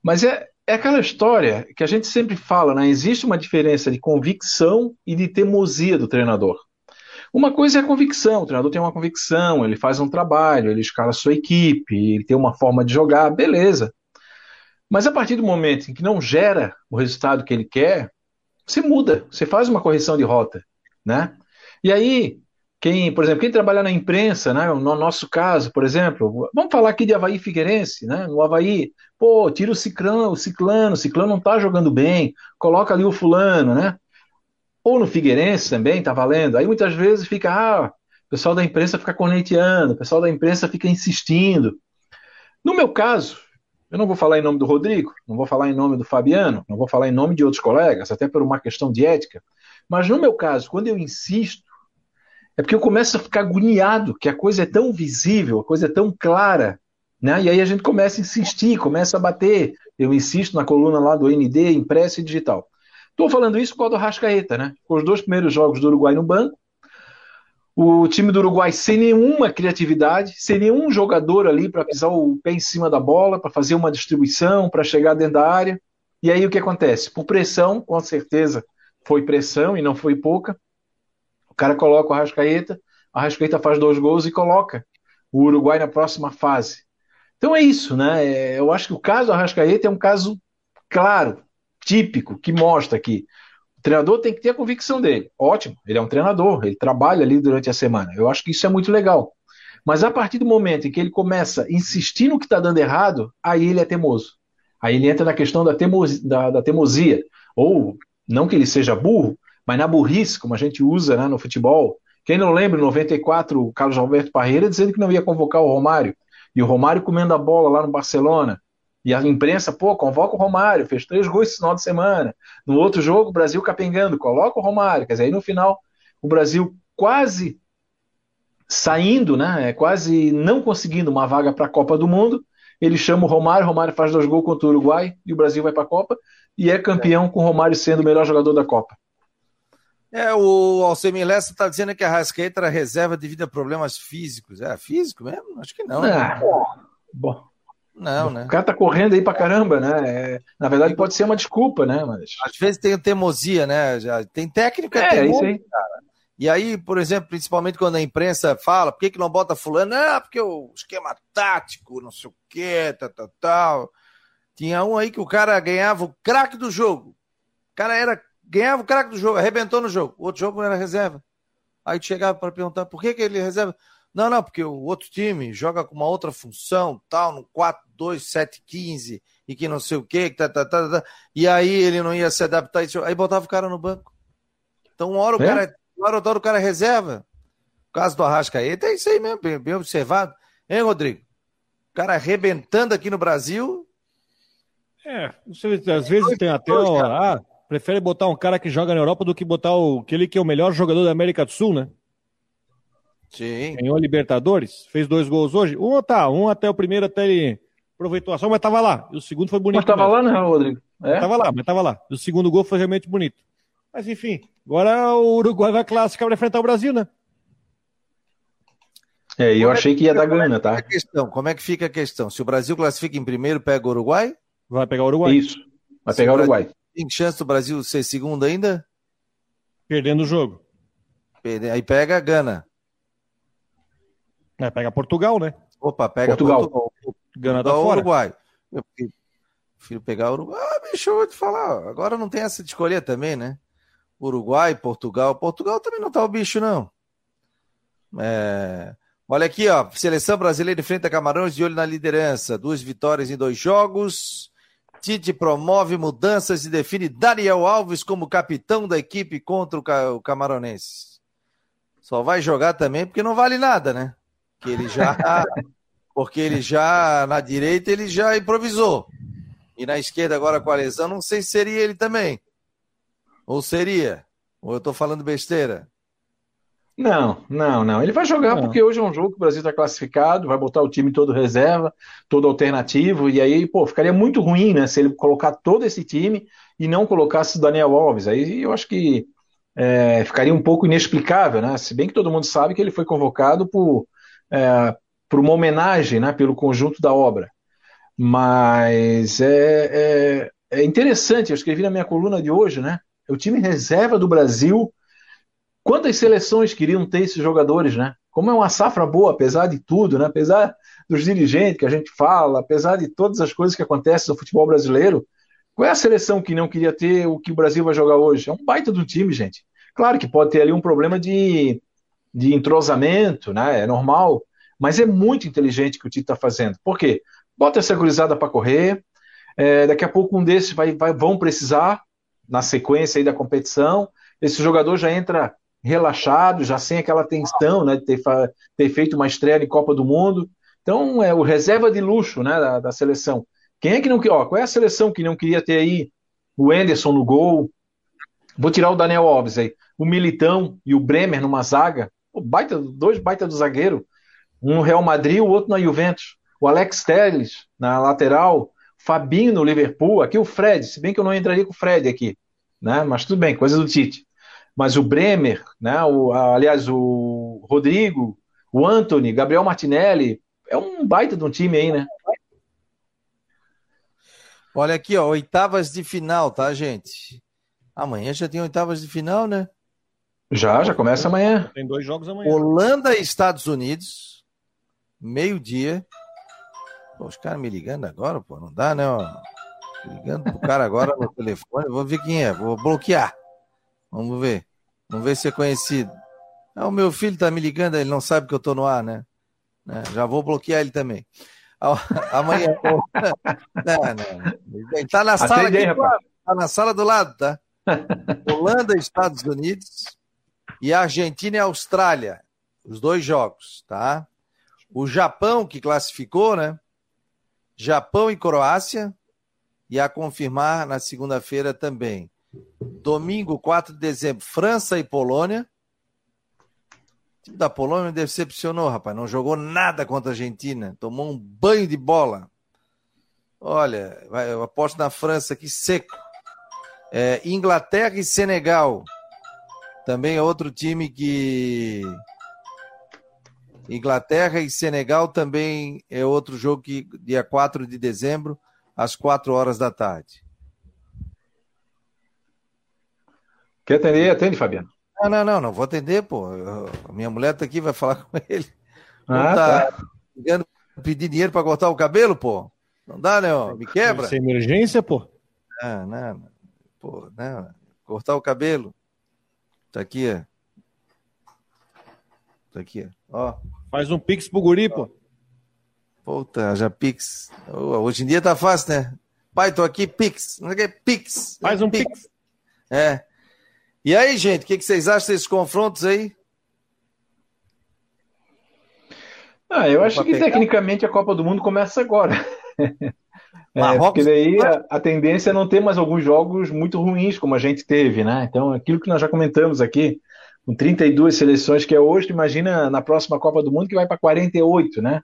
[0.03, 2.87] Mas é, é aquela história que a gente sempre fala, né?
[2.87, 6.57] Existe uma diferença de convicção e de teimosia do treinador.
[7.33, 10.81] Uma coisa é a convicção, o treinador tem uma convicção, ele faz um trabalho, ele
[10.81, 13.93] escala a sua equipe, ele tem uma forma de jogar, beleza.
[14.89, 18.11] Mas a partir do momento em que não gera o resultado que ele quer,
[18.65, 20.63] você muda, você faz uma correção de rota,
[21.05, 21.35] né?
[21.83, 22.39] E aí,
[22.81, 26.89] quem, por exemplo, quem trabalha na imprensa, né, no nosso caso, por exemplo, vamos falar
[26.89, 31.29] aqui de Havaí Figueirense, né, no Havaí, pô, tira o ciclano, o ciclano, o ciclano
[31.29, 33.97] não tá jogando bem, coloca ali o fulano, né,
[34.83, 38.97] ou no Figueirense também, tá valendo, aí muitas vezes fica, ah, o pessoal da imprensa
[38.99, 41.77] fica corneteando, o pessoal da imprensa fica insistindo,
[42.63, 43.37] No meu caso,
[43.91, 46.63] eu não vou falar em nome do Rodrigo, não vou falar em nome do Fabiano,
[46.69, 49.41] não vou falar em nome de outros colegas, até por uma questão de ética,
[49.89, 51.63] mas no meu caso, quando eu insisto,
[52.55, 55.85] é porque eu começo a ficar agoniado, que a coisa é tão visível, a coisa
[55.85, 56.79] é tão clara,
[57.21, 57.41] né?
[57.41, 59.73] E aí a gente começa a insistir, começa a bater.
[59.97, 62.67] Eu insisto na coluna lá do ND, impresso e digital.
[63.19, 64.73] Estou falando isso por causa do Rascaeta, né?
[64.85, 66.57] Com os dois primeiros jogos do Uruguai no banco,
[67.75, 72.51] o time do Uruguai sem nenhuma criatividade, sem nenhum jogador ali para pisar o pé
[72.53, 75.81] em cima da bola, para fazer uma distribuição, para chegar dentro da área.
[76.23, 77.11] E aí o que acontece?
[77.11, 78.63] Por pressão, com certeza
[79.05, 80.57] foi pressão e não foi pouca.
[81.49, 82.79] O cara coloca o Arrascaeta,
[83.11, 84.85] a Arrascaeta faz dois gols e coloca
[85.29, 86.85] o Uruguai na próxima fase.
[87.35, 88.25] Então é isso, né?
[88.25, 90.39] É, eu acho que o caso Arrascaeta é um caso
[90.89, 91.43] claro,
[91.89, 93.25] típico, que mostra que
[93.79, 95.31] o treinador tem que ter a convicção dele.
[95.39, 98.13] Ótimo, ele é um treinador, ele trabalha ali durante a semana.
[98.15, 99.33] Eu acho que isso é muito legal.
[99.83, 102.77] Mas a partir do momento em que ele começa a insistir no que está dando
[102.77, 104.33] errado, aí ele é teimoso.
[104.79, 107.23] Aí ele entra na questão da, teimosia, da, da teimosia.
[107.55, 107.97] Ou,
[108.27, 111.97] não que ele seja burro, mas na burrice, como a gente usa né, no futebol.
[112.23, 115.73] Quem não lembra, em 94, o Carlos Alberto Parreira dizendo que não ia convocar o
[115.73, 116.15] Romário.
[116.55, 118.61] E o Romário comendo a bola lá no Barcelona.
[119.03, 122.35] E a imprensa, pô, convoca o Romário, fez três gols esse final de semana.
[122.65, 125.07] No outro jogo, o Brasil capengando, coloca o Romário.
[125.07, 125.79] Quer dizer, aí no final,
[126.21, 127.59] o Brasil quase
[128.67, 129.69] saindo, né?
[129.69, 132.43] É, quase não conseguindo uma vaga para a Copa do Mundo.
[132.79, 135.63] Ele chama o Romário, o Romário faz dois gols contra o Uruguai e o Brasil
[135.63, 136.17] vai para a Copa.
[136.57, 138.95] E é campeão com o Romário sendo o melhor jogador da Copa.
[140.11, 144.59] É, o Alcemir Lessa está dizendo que a Rascaeta era reserva devido a problemas físicos.
[144.59, 145.59] É físico mesmo?
[145.59, 146.01] Acho que não.
[146.01, 146.11] Né?
[146.11, 146.41] Ah,
[147.13, 147.48] bom,
[147.99, 148.45] não, né?
[148.45, 150.09] O cara tá correndo aí pra caramba, né?
[150.35, 152.05] É, na verdade, pode ser uma desculpa, né?
[152.05, 152.31] Mas...
[152.45, 153.99] Às vezes tem teimosia, né?
[153.99, 155.59] Já, tem técnico é, é teimoso, isso aí.
[155.59, 155.99] cara.
[156.39, 159.93] E aí, por exemplo, principalmente quando a imprensa fala, por que, que não bota fulano?
[159.93, 163.91] Ah, porque o esquema tático, não sei o quê, tal, tal, tal.
[164.55, 167.09] Tinha um aí que o cara ganhava o craque do jogo.
[167.09, 170.15] O cara era, ganhava o craque do jogo, arrebentou no jogo.
[170.17, 171.21] O outro jogo era reserva.
[171.83, 173.75] Aí chegava para perguntar por que, que ele reserva.
[174.13, 177.47] Não, não, porque o outro time joga com uma outra função, tal, no
[177.99, 181.03] 4-2-7-15 e que não sei o quê, tá, tá, tá, tá,
[181.35, 184.13] e aí ele não ia se adaptar, aí botava o cara no banco.
[184.93, 185.45] Então, uma hora o é?
[185.45, 187.25] cara, uma hora, outra hora o cara reserva.
[187.89, 190.33] O caso do Arrascaeta é isso aí mesmo, bem, bem observado.
[190.69, 191.21] Hein, Rodrigo?
[191.91, 193.87] O cara arrebentando aqui no Brasil.
[195.05, 195.33] É,
[195.91, 196.71] às vezes tem até.
[196.71, 200.37] ah, prefere botar um cara que joga na Europa do que botar o, aquele que
[200.37, 201.89] é o melhor jogador da América do Sul, né?
[203.29, 203.75] Sim.
[203.75, 205.77] Ganhou a Libertadores, fez dois gols hoje.
[205.77, 207.59] Um tá, um até o primeiro até ele
[207.95, 209.07] aproveitou a ação, mas tava lá.
[209.11, 209.77] E o segundo foi bonito.
[209.77, 210.13] Mas tava mesmo.
[210.13, 210.81] lá, né, Rodrigo?
[211.03, 211.19] É?
[211.19, 211.99] Tava lá, mas tava lá.
[212.09, 213.37] E o segundo gol foi realmente bonito.
[213.93, 217.07] Mas enfim, agora o Uruguai vai classificar para enfrentar o Brasil, né?
[219.37, 220.81] É, e eu achei que ia dar grana, tá?
[220.81, 222.29] Questão, como é que fica a questão?
[222.29, 224.35] Se o Brasil classifica em primeiro, pega o Uruguai?
[224.69, 225.33] Vai pegar o Uruguai.
[225.33, 225.57] Isso,
[226.03, 226.69] vai pegar o Uruguai.
[226.93, 228.85] Tem chance do Brasil ser segundo ainda?
[229.87, 230.61] Perdendo o jogo.
[231.71, 232.65] Aí pega a Gana.
[234.59, 235.53] É, pega Portugal, né?
[235.79, 236.69] Opa, pega Portugal.
[236.69, 237.15] Portugal.
[237.37, 237.99] Gana da fora.
[237.99, 238.33] Uruguai.
[238.71, 238.83] Eu
[239.77, 240.61] prefiro pegar o Uruguai.
[240.61, 241.87] Ah, bicho, eu vou te falar.
[241.87, 243.57] Agora não tem essa de escolher também, né?
[244.19, 245.33] Uruguai, Portugal.
[245.35, 246.91] Portugal também não tá o bicho, não.
[248.19, 248.93] É...
[249.27, 249.89] Olha aqui, ó.
[249.91, 252.57] Seleção brasileira enfrenta Camarões de olho na liderança.
[252.57, 254.51] Duas vitórias em dois jogos.
[254.99, 259.79] Tite promove mudanças e define Daniel Alves como capitão da equipe contra
[260.11, 261.21] o Camaronense.
[262.01, 264.15] Só vai jogar também porque não vale nada, né?
[264.59, 265.45] Que ele já
[266.13, 269.07] porque ele já na direita ele já improvisou.
[269.77, 272.39] E na esquerda agora com a lesão, não sei se seria ele também.
[273.47, 274.25] Ou seria?
[274.61, 275.87] Ou eu estou falando besteira?
[276.97, 278.03] Não, não, não.
[278.03, 278.63] Ele vai jogar não.
[278.63, 281.31] porque hoje é um jogo que o Brasil está classificado, vai botar o time todo
[281.31, 281.93] reserva,
[282.27, 286.45] todo alternativo, e aí, pô, ficaria muito ruim, né, se ele colocar todo esse time
[286.77, 288.27] e não colocasse o Daniel Alves.
[288.27, 289.25] Aí eu acho que
[289.77, 291.77] é, ficaria um pouco inexplicável, né?
[291.77, 294.05] Se bem que todo mundo sabe que ele foi convocado por
[294.51, 294.95] é,
[295.29, 297.49] por uma homenagem né, pelo conjunto da obra.
[298.17, 302.99] Mas é, é, é, interessante, eu escrevi na minha coluna de hoje, né?
[303.29, 304.93] O time reserva do Brasil.
[305.83, 308.13] Quantas seleções queriam ter esses jogadores, né?
[308.29, 310.25] Como é uma safra boa, apesar de tudo, né?
[310.25, 310.75] Apesar
[311.09, 314.67] dos dirigentes que a gente fala, apesar de todas as coisas que acontecem no futebol
[314.67, 315.25] brasileiro,
[315.73, 318.49] qual é a seleção que não queria ter o que o Brasil vai jogar hoje?
[318.49, 319.63] É um baita do time, gente.
[319.95, 321.81] Claro que pode ter ali um problema de
[322.33, 323.81] de entrosamento, né?
[323.81, 324.43] É normal,
[324.79, 326.77] mas é muito inteligente o que o Tite está fazendo.
[326.83, 327.21] Por quê?
[327.57, 329.03] Bota essa gurizada para correr,
[329.57, 332.01] é, daqui a pouco um desses vai, vai, vão precisar,
[332.47, 334.09] na sequência aí da competição,
[334.41, 338.21] esse jogador já entra relaxado, já sem aquela tensão né, de ter,
[338.75, 340.49] ter feito uma estreia em Copa do Mundo.
[340.81, 343.45] Então, é o reserva de luxo né, da, da seleção.
[343.79, 344.29] Quem é que não quer?
[344.29, 346.11] Qual é a seleção que não queria ter aí
[346.57, 347.69] o Enderson no gol?
[348.57, 349.73] Vou tirar o Daniel Alves aí.
[349.97, 352.11] O Militão e o Bremer numa zaga.
[352.33, 354.05] Baita, dois baita do zagueiro.
[354.61, 356.37] Um no Real Madrid, o outro na Juventus.
[356.59, 358.71] O Alex Telles na lateral.
[358.97, 360.21] Fabinho no Liverpool.
[360.21, 360.85] Aqui o Fred.
[360.85, 362.37] Se bem que eu não entraria com o Fred aqui.
[362.81, 363.03] Né?
[363.03, 364.25] Mas tudo bem, coisa do Tite.
[364.75, 366.03] Mas o Bremer, né?
[366.03, 368.37] o, aliás, o Rodrigo,
[368.71, 370.41] o Anthony, Gabriel Martinelli.
[370.69, 372.05] É um baita de um time aí, né?
[374.75, 377.43] Olha aqui, ó, oitavas de final, tá, gente?
[377.95, 379.67] Amanhã já tem oitavas de final, né?
[380.51, 381.69] Já, já começa amanhã.
[381.75, 382.51] Tem dois jogos amanhã.
[382.51, 384.43] Holanda e Estados Unidos,
[385.21, 386.05] meio-dia.
[387.19, 389.07] Os caras me ligando agora, pô, não dá, né?
[389.07, 389.23] Ó.
[390.05, 393.33] Ligando pro cara agora no telefone, vou ver quem é, vou bloquear.
[394.09, 394.65] Vamos ver.
[395.09, 396.11] Vamos ver se é conhecido.
[396.75, 399.03] Ah, o meu filho tá me ligando, ele não sabe que eu tô no ar,
[399.03, 399.23] né?
[399.85, 400.01] né?
[400.13, 401.27] Já vou bloquear ele também.
[402.31, 402.75] Amanhã.
[403.85, 404.93] não, não.
[404.93, 405.85] Ele tá na sala aqui,
[406.45, 407.59] tá na sala do lado, tá?
[408.49, 410.18] Holanda e Estados Unidos
[410.81, 412.41] e Argentina e Austrália.
[412.83, 414.27] Os dois jogos, tá?
[414.91, 416.79] O Japão, que classificou, né?
[417.75, 419.13] Japão e Croácia.
[419.89, 422.29] E a confirmar na segunda-feira também.
[422.79, 425.67] Domingo, 4 de dezembro, França e Polônia.
[426.91, 429.15] O time da Polônia me decepcionou, rapaz.
[429.15, 430.95] Não jogou nada contra a Argentina.
[430.99, 432.49] Tomou um banho de bola.
[433.59, 436.15] Olha, eu aposto na França aqui seco.
[437.11, 439.03] É, Inglaterra e Senegal.
[440.09, 442.01] Também é outro time que.
[443.87, 448.57] Inglaterra e Senegal também é outro jogo que dia 4 de dezembro,
[448.97, 450.43] às 4 horas da tarde.
[453.85, 454.31] Quer atender?
[454.31, 454.89] Atende, Fabiano.
[455.21, 456.55] Não, não, não, não vou atender, pô.
[456.55, 458.65] Eu, minha mulher tá aqui, vai falar com ele.
[459.27, 460.03] Ah, tá, tá
[460.35, 460.65] ligando,
[461.03, 462.71] pedir dinheiro para cortar o cabelo, pô.
[463.05, 463.53] Não dá, né?
[463.53, 464.27] Ó, me quebra.
[464.27, 465.29] Sem emergência, pô.
[465.83, 466.49] Não, não.
[466.99, 467.69] Pô, não.
[468.03, 468.91] Cortar o cabelo.
[469.91, 470.41] Tá aqui, ó.
[472.71, 473.55] Tá aqui, ó.
[473.89, 475.09] Faz um pix pro guri, pô.
[476.23, 477.51] Puta, já pix.
[477.67, 479.13] Hoje em dia tá fácil, né?
[479.53, 480.59] Pai, tô aqui, pix.
[480.59, 481.57] Não é pix.
[481.59, 482.05] Faz um pix.
[482.05, 482.29] pix.
[482.89, 483.25] É.
[484.05, 486.35] E aí, gente, o que, que vocês acham desses confrontos aí?
[489.69, 490.45] Ah, eu acho que pegar?
[490.45, 492.33] tecnicamente a Copa do Mundo começa agora.
[493.79, 497.55] É, porque daí a, a, tendência é não ter mais alguns jogos muito ruins, como
[497.55, 498.47] a gente teve, né?
[498.49, 500.19] Então, aquilo que nós já comentamos aqui,
[500.65, 504.17] com 32 seleções que é hoje, imagina na próxima Copa do Mundo que vai para
[504.17, 505.21] 48, né?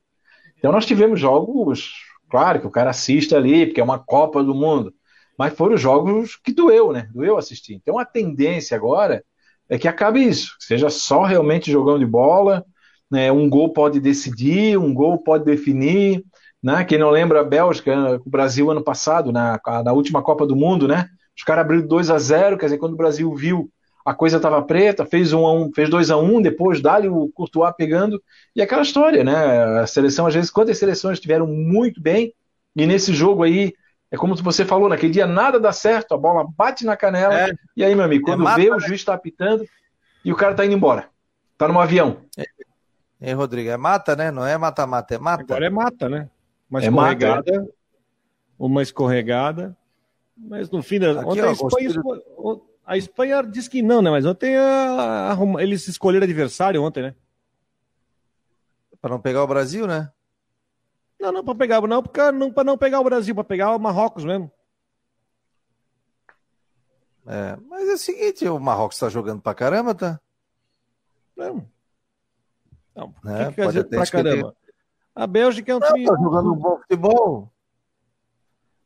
[0.57, 1.93] Então, nós tivemos jogos,
[2.29, 4.93] claro, que o cara assiste ali, porque é uma Copa do Mundo,
[5.37, 7.09] mas foram jogos que doeu, né?
[7.13, 7.73] Doeu assistir.
[7.73, 9.23] Então, a tendência agora
[9.69, 12.65] é que acabe isso, que seja só realmente jogando de bola,
[13.09, 13.31] né?
[13.31, 16.23] um gol pode decidir, um gol pode definir,
[16.65, 16.83] né?
[16.83, 20.87] Quem não lembra a Bélgica, o Brasil ano passado, na, na última Copa do Mundo,
[20.87, 21.07] né?
[21.37, 23.69] Os caras abriram 2 a 0 quer dizer, quando o Brasil viu
[24.03, 27.07] a coisa estava preta, fez um a um, fez 2 a 1 um, depois dali
[27.07, 28.19] o Courtois pegando,
[28.55, 29.79] e aquela história, né?
[29.79, 32.33] A seleção, às vezes, quantas seleções estiveram muito bem,
[32.75, 33.71] e nesse jogo aí,
[34.09, 37.53] é como você falou, naquele dia nada dá certo, a bola bate na canela, é.
[37.77, 39.67] e aí, meu amigo, quando é vê, o juiz está apitando
[40.23, 41.09] e o cara está indo embora.
[41.53, 42.17] Está no avião.
[42.35, 42.45] É,
[43.21, 44.31] é, Rodrigo, é mata, né?
[44.31, 45.43] Não é mata-mata, é mata.
[45.43, 46.27] Agora é mata, né?
[46.75, 47.55] Uma é escorregada.
[47.55, 47.65] É
[48.57, 49.77] uma escorregada.
[50.37, 51.11] Mas no fim da.
[51.11, 52.01] Aqui, ontem ó, a, Espanha,
[52.85, 54.09] a Espanha diz que não, né?
[54.09, 57.15] Mas ontem a, eles escolheram adversário ontem, né?
[58.99, 60.11] Para não pegar o Brasil, né?
[61.19, 63.79] Não, não, para pegar, não, porque não, para não pegar o Brasil, para pegar o
[63.79, 64.51] Marrocos mesmo.
[67.25, 70.19] É, mas é o seguinte, o Marrocos está jogando para caramba, tá?
[71.35, 71.67] Não.
[72.95, 74.55] Não, é, que, que quer dizer pra caramba?
[75.15, 76.05] A Bélgica é um time.
[76.05, 77.51] Tá jogando um bom futebol.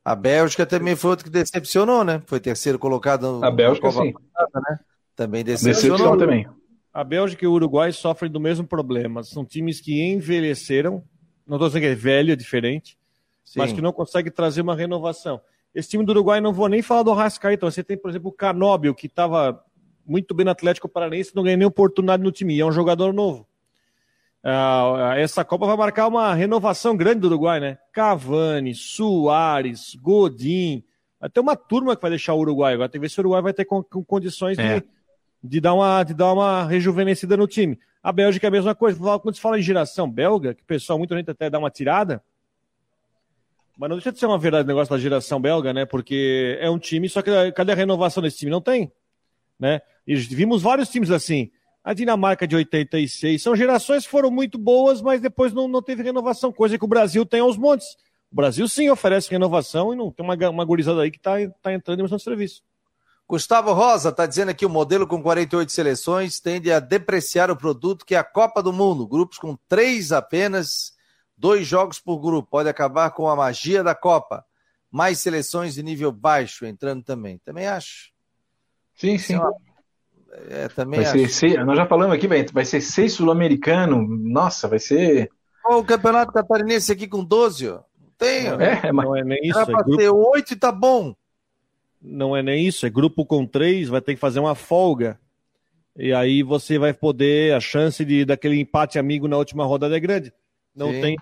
[0.06, 2.22] A Bélgica também foi outro que decepcionou, né?
[2.26, 3.44] Foi terceiro colocado.
[3.44, 4.14] A Bélgica, sim.
[4.14, 4.80] Passada, né?
[5.16, 5.98] Também decepcionou.
[5.98, 6.48] Decepcionou também.
[6.94, 9.24] A Bélgica e o Uruguai sofrem do mesmo problema.
[9.24, 11.04] São times que envelheceram.
[11.46, 12.98] Não estou dizendo que é velho, é diferente.
[13.44, 13.60] Sim.
[13.60, 15.42] Mas que não consegue trazer uma renovação.
[15.74, 17.70] Esse time do Uruguai, não vou nem falar do Rascaeta.
[17.70, 19.64] Você tem, por exemplo, o Canóbio, que estava
[20.06, 22.56] muito bem no Atlético Paranaense, não ganhou nem oportunidade no time.
[22.56, 23.48] E é um jogador novo.
[24.44, 27.78] Uh, essa Copa vai marcar uma renovação grande do Uruguai, né?
[27.92, 30.84] Cavani, Soares, Godin.
[31.20, 32.74] Vai ter uma turma que vai deixar o Uruguai.
[32.74, 34.80] Agora tem que ver se o Uruguai vai ter com, com condições é.
[34.80, 34.86] de,
[35.44, 37.78] de, dar uma, de dar uma rejuvenescida no time.
[38.02, 38.98] A Bélgica é a mesma coisa.
[39.20, 42.24] Quando se fala em geração belga, que o pessoal, muita gente até dá uma tirada.
[43.78, 45.86] Mas não deixa de ser uma verdade o negócio da geração belga, né?
[45.86, 48.52] Porque é um time, só que cadê a renovação desse time?
[48.52, 48.92] Não tem.
[49.60, 49.82] Né?
[50.08, 51.52] E vimos vários times assim.
[51.90, 53.42] A Dinamarca de 86.
[53.42, 56.88] São gerações que foram muito boas, mas depois não, não teve renovação, coisa que o
[56.88, 57.98] Brasil tem aos montes.
[58.32, 61.74] O Brasil sim oferece renovação e não tem uma, uma gurizada aí que está tá
[61.74, 62.62] entrando em missão de serviço.
[63.28, 68.06] Gustavo Rosa está dizendo aqui o modelo com 48 seleções tende a depreciar o produto
[68.06, 69.08] que é a Copa do Mundo.
[69.08, 70.94] Grupos com três apenas,
[71.36, 72.52] dois jogos por grupo.
[72.52, 74.46] Pode acabar com a magia da Copa.
[74.92, 77.40] Mais seleções de nível baixo entrando também.
[77.40, 78.12] Também acho.
[78.94, 79.34] Sim, sim.
[79.34, 79.69] É,
[80.76, 81.34] também vai acho.
[81.34, 84.06] Ser, nós já falamos aqui, vai ser seis sul-americano.
[84.08, 85.30] Nossa, vai ser.
[85.66, 87.80] Olha o Campeonato Catarinense aqui com 12, ó.
[88.18, 88.48] Tem.
[88.48, 89.06] É, mas...
[89.06, 89.60] Não é nem isso.
[89.60, 89.98] Era é grupo...
[89.98, 91.16] ter oito e tá bom.
[92.02, 92.86] Não é nem isso.
[92.86, 95.20] É grupo com três, vai ter que fazer uma folga.
[95.96, 100.00] E aí você vai poder, a chance de daquele empate amigo na última rodada é
[100.00, 100.34] grande.
[100.76, 101.02] Não Sim.
[101.02, 101.18] tem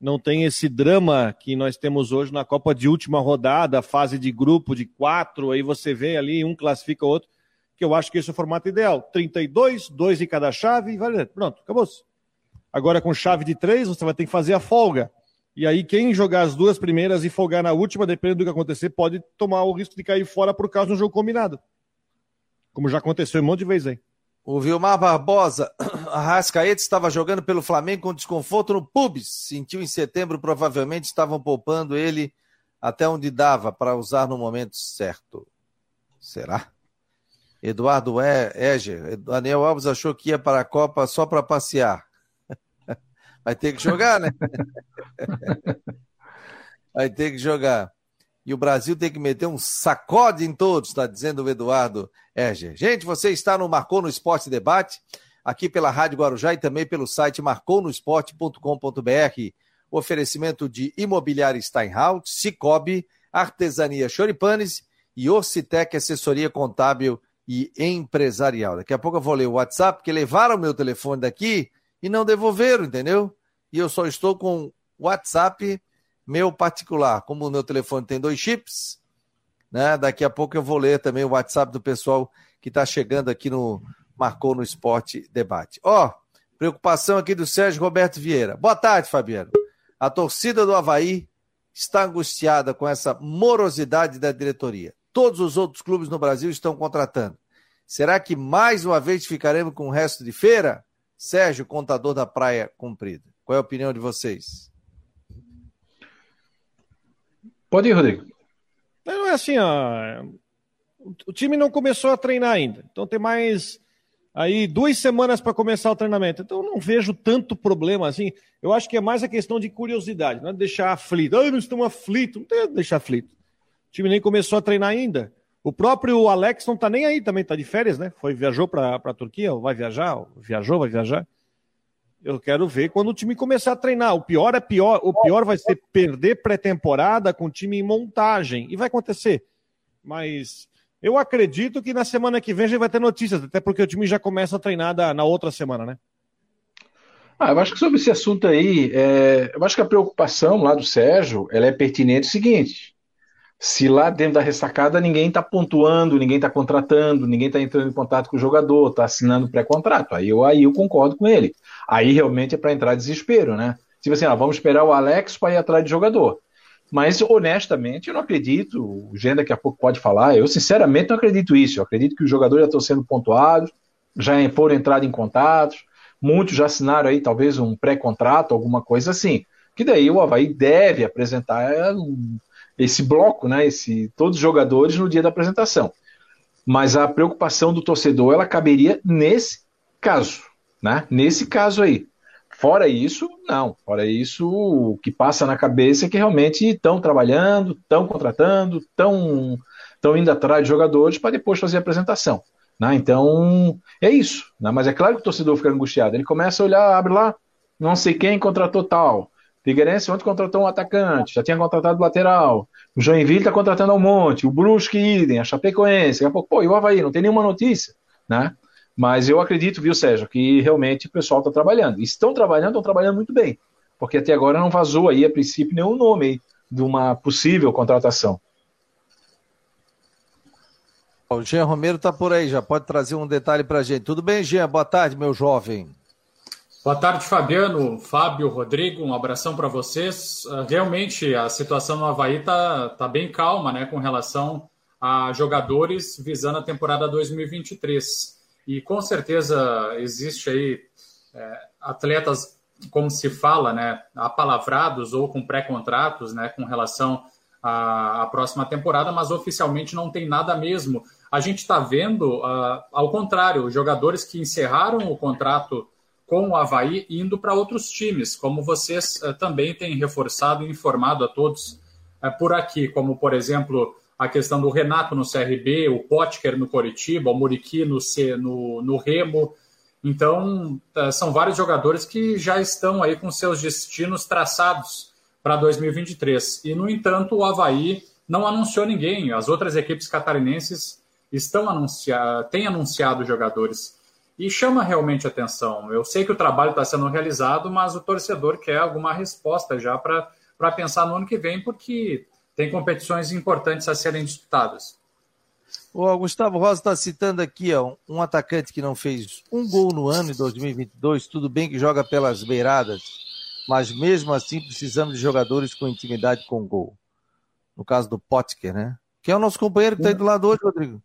[0.00, 4.32] não tem esse drama que nós temos hoje na Copa de última rodada, fase de
[4.32, 7.28] grupo de quatro, aí você vê ali, um classifica o outro,
[7.80, 9.00] que eu acho que esse é o formato ideal.
[9.00, 11.86] 32, dois em cada chave, vai, pronto, acabou.
[11.86, 12.02] -se.
[12.70, 15.10] Agora com chave de três, você vai ter que fazer a folga.
[15.56, 18.90] E aí, quem jogar as duas primeiras e folgar na última, dependendo do que acontecer,
[18.90, 21.58] pode tomar o risco de cair fora por causa um jogo combinado.
[22.74, 24.00] Como já aconteceu um monte de vezes aí.
[24.44, 25.72] O Vilmar Barbosa,
[26.12, 29.26] a Rascaeta estava jogando pelo Flamengo com desconforto no pubis.
[29.26, 32.30] Sentiu em setembro, provavelmente estavam poupando ele
[32.78, 35.48] até onde dava para usar no momento certo.
[36.20, 36.70] Será?
[37.62, 42.04] Eduardo Eger, Daniel Alves achou que ia para a Copa só para passear.
[43.44, 44.30] Vai ter que jogar, né?
[46.94, 47.92] Vai ter que jogar.
[48.44, 52.74] E o Brasil tem que meter um sacode em todos, está dizendo o Eduardo Erger.
[52.76, 54.98] Gente, você está no Marcou no Esporte Debate,
[55.44, 59.52] aqui pela Rádio Guarujá e também pelo site marconosport.com.br.
[59.90, 64.82] Oferecimento de Imobiliária Steinhaus, Cicobi, Artesania Choripanes
[65.16, 67.20] e Orcitec Assessoria Contábil
[67.52, 68.76] e Empresarial.
[68.76, 71.68] Daqui a pouco eu vou ler o WhatsApp, porque levaram o meu telefone daqui
[72.00, 73.36] e não devolveram, entendeu?
[73.72, 75.82] E eu só estou com WhatsApp
[76.24, 79.00] meu particular, como o meu telefone tem dois chips,
[79.68, 79.98] né?
[79.98, 83.50] Daqui a pouco eu vou ler também o WhatsApp do pessoal que está chegando aqui
[83.50, 83.82] no
[84.16, 85.80] Marcou no Esporte Debate.
[85.82, 86.12] Ó, oh,
[86.56, 88.56] preocupação aqui do Sérgio Roberto Vieira.
[88.56, 89.50] Boa tarde, Fabiano.
[89.98, 91.28] A torcida do Havaí
[91.74, 94.94] está angustiada com essa morosidade da diretoria.
[95.12, 97.36] Todos os outros clubes no Brasil estão contratando.
[97.86, 100.84] Será que mais uma vez ficaremos com o resto de feira?
[101.18, 103.24] Sérgio, contador da Praia Comprida.
[103.44, 104.70] Qual é a opinião de vocês?
[107.68, 108.24] Pode ir, Rodrigo.
[109.04, 110.24] Não é assim, ó.
[111.26, 112.84] O time não começou a treinar ainda.
[112.90, 113.80] Então tem mais
[114.32, 116.42] aí duas semanas para começar o treinamento.
[116.42, 118.32] Então não vejo tanto problema assim.
[118.62, 121.36] Eu acho que é mais a questão de curiosidade, não é deixar aflito.
[121.36, 122.40] Ah, não estamos aflitos.
[122.40, 123.34] Não tem que deixar aflito.
[123.90, 125.32] O time nem começou a treinar ainda.
[125.64, 128.12] O próprio Alex não está nem aí também, está de férias, né?
[128.20, 131.26] Foi, viajou para a Turquia, vai viajar, viajou, vai viajar.
[132.22, 134.14] Eu quero ver quando o time começar a treinar.
[134.14, 138.68] O pior é pior, o pior vai ser perder pré-temporada com o time em montagem.
[138.70, 139.44] E vai acontecer.
[140.04, 140.68] Mas
[141.02, 144.06] eu acredito que na semana que vem já vai ter notícias, até porque o time
[144.06, 145.98] já começa a treinar na outra semana, né?
[147.38, 150.74] Ah, eu acho que sobre esse assunto aí, é, eu acho que a preocupação lá
[150.74, 152.94] do Sérgio, ela é pertinente o seguinte,
[153.62, 157.92] se lá dentro da ressacada ninguém está pontuando, ninguém está contratando, ninguém está entrando em
[157.92, 161.54] contato com o jogador, está assinando pré-contrato, aí eu, aí eu concordo com ele.
[161.86, 163.76] Aí realmente é para entrar desespero, né?
[164.00, 166.38] Tipo assim, ah, vamos esperar o Alex para ir atrás de jogador.
[166.90, 168.82] Mas, honestamente, eu não acredito.
[168.82, 170.36] O Gê daqui a pouco pode falar.
[170.36, 171.78] Eu, sinceramente, não acredito isso.
[171.78, 173.70] Eu acredito que os jogadores já estão sendo pontuados,
[174.18, 175.84] já foram entrados em contatos.
[176.20, 179.44] Muitos já assinaram aí, talvez, um pré-contrato, alguma coisa assim.
[179.76, 181.94] Que daí o Havaí deve apresentar
[182.78, 183.66] esse bloco, né?
[183.66, 185.92] Esse, todos os jogadores no dia da apresentação.
[186.66, 189.60] Mas a preocupação do torcedor, ela caberia nesse
[190.00, 190.50] caso
[190.82, 191.06] né?
[191.10, 192.06] Nesse caso aí.
[192.50, 193.76] Fora isso, não.
[193.84, 199.58] Fora isso, o que passa na cabeça é que realmente estão trabalhando, estão contratando, estão
[199.94, 202.42] estão indo atrás de jogadores para depois fazer a apresentação.
[202.78, 202.94] Né?
[202.94, 204.46] Então, é isso.
[204.58, 204.70] Né?
[204.70, 206.16] Mas é claro que o torcedor fica angustiado.
[206.16, 207.34] Ele começa a olhar, abre lá,
[207.78, 209.29] não sei quem contratou tal.
[209.62, 212.68] Figueirense ontem contratou um atacante, já tinha contratado lateral.
[212.96, 214.46] O Joinville está contratando um monte.
[214.46, 215.38] O Brusque, idem.
[215.38, 216.20] A Chapecoense.
[216.20, 217.02] Daqui a pouco, pô, e o Havaí?
[217.02, 217.94] Não tem nenhuma notícia.
[218.28, 218.54] Né?
[218.96, 222.00] Mas eu acredito, viu, Sérgio, que realmente o pessoal está trabalhando.
[222.00, 223.58] Estão trabalhando, estão trabalhando muito bem.
[223.98, 228.40] Porque até agora não vazou aí, a princípio, nenhum nome aí de uma possível contratação.
[231.28, 234.02] O Jean Romero está por aí, já pode trazer um detalhe para a gente.
[234.02, 234.68] Tudo bem, Jean?
[234.68, 235.88] Boa tarde, meu jovem.
[236.82, 240.44] Boa tarde, Fabiano, Fábio, Rodrigo, um abração para vocês.
[240.50, 244.66] Ah, realmente, a situação no Havaí está tá bem calma, né, com relação
[244.98, 248.40] a jogadores visando a temporada 2023.
[248.66, 250.80] e com certeza existe aí
[251.34, 252.58] é, atletas,
[252.90, 257.24] como se fala, né, apalavrados ou com pré-contratos, né, com relação
[257.62, 261.04] à, à, próxima temporada, mas oficialmente não tem nada mesmo.
[261.30, 265.86] A gente está vendo, uh, ao contrário, jogadores que encerraram o contrato
[266.30, 271.24] com o Havaí indo para outros times, como vocês uh, também têm reforçado e informado
[271.24, 271.72] a todos
[272.22, 276.68] uh, por aqui, como, por exemplo, a questão do Renato no CRB, o Potker no
[276.68, 279.54] Coritiba, o Muriqui no, C, no, no Remo,
[280.02, 285.12] então, tá, são vários jogadores que já estão aí com seus destinos traçados
[285.42, 286.64] para 2023.
[286.64, 289.32] E, no entanto, o Havaí não anunciou ninguém.
[289.32, 293.98] As outras equipes catarinenses estão anunciar, têm anunciado jogadores.
[294.40, 295.92] E chama realmente atenção.
[295.92, 299.98] Eu sei que o trabalho está sendo realizado, mas o torcedor quer alguma resposta já
[299.98, 302.26] para pensar no ano que vem, porque
[302.56, 304.98] tem competições importantes a serem disputadas.
[305.92, 310.08] O Gustavo Rosa está citando aqui ó, um atacante que não fez um gol no
[310.08, 311.26] ano de 2022.
[311.26, 313.02] Tudo bem que joga pelas beiradas,
[313.68, 316.96] mas mesmo assim precisamos de jogadores com intimidade com gol.
[317.76, 318.98] No caso do Potker, né?
[319.22, 321.02] Que é o nosso companheiro que está aí do lado hoje, Rodrigo.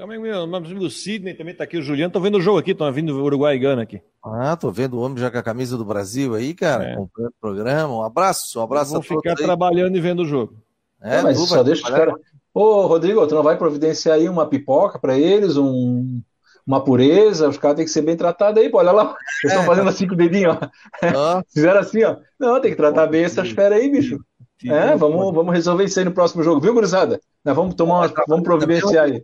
[0.00, 2.10] Também meu, meu amigo Sidney também está aqui, o Juliano.
[2.10, 4.00] Tô vendo o jogo aqui, tô vindo do Uruguai e Gana aqui.
[4.24, 6.92] Ah, tô vendo o homem já com a camisa do Brasil aí, cara, é.
[6.94, 7.94] acompanhando o programa.
[7.96, 10.54] Um abraço, um abraço Eu vou ficar trabalhando e vendo o jogo.
[11.02, 12.14] É, mas só deixa os caras.
[12.54, 16.22] Ô, Rodrigo, tu não vai providenciar aí uma pipoca para eles, um,
[16.66, 17.46] uma pureza?
[17.46, 19.14] Os caras têm que ser bem tratados aí, pô, olha lá.
[19.44, 19.66] Eles estão é.
[19.66, 20.68] fazendo assim com o dedinho, ó.
[21.14, 21.42] Ah.
[21.52, 22.16] Fizeram assim, ó.
[22.38, 24.18] Não, tem que tratar bem essas feras aí, bicho.
[24.64, 27.20] É, vamos, vamos resolver isso aí no próximo jogo, viu, gurizada?
[27.44, 29.22] Nós vamos tomar uma, vamos providenciar aí.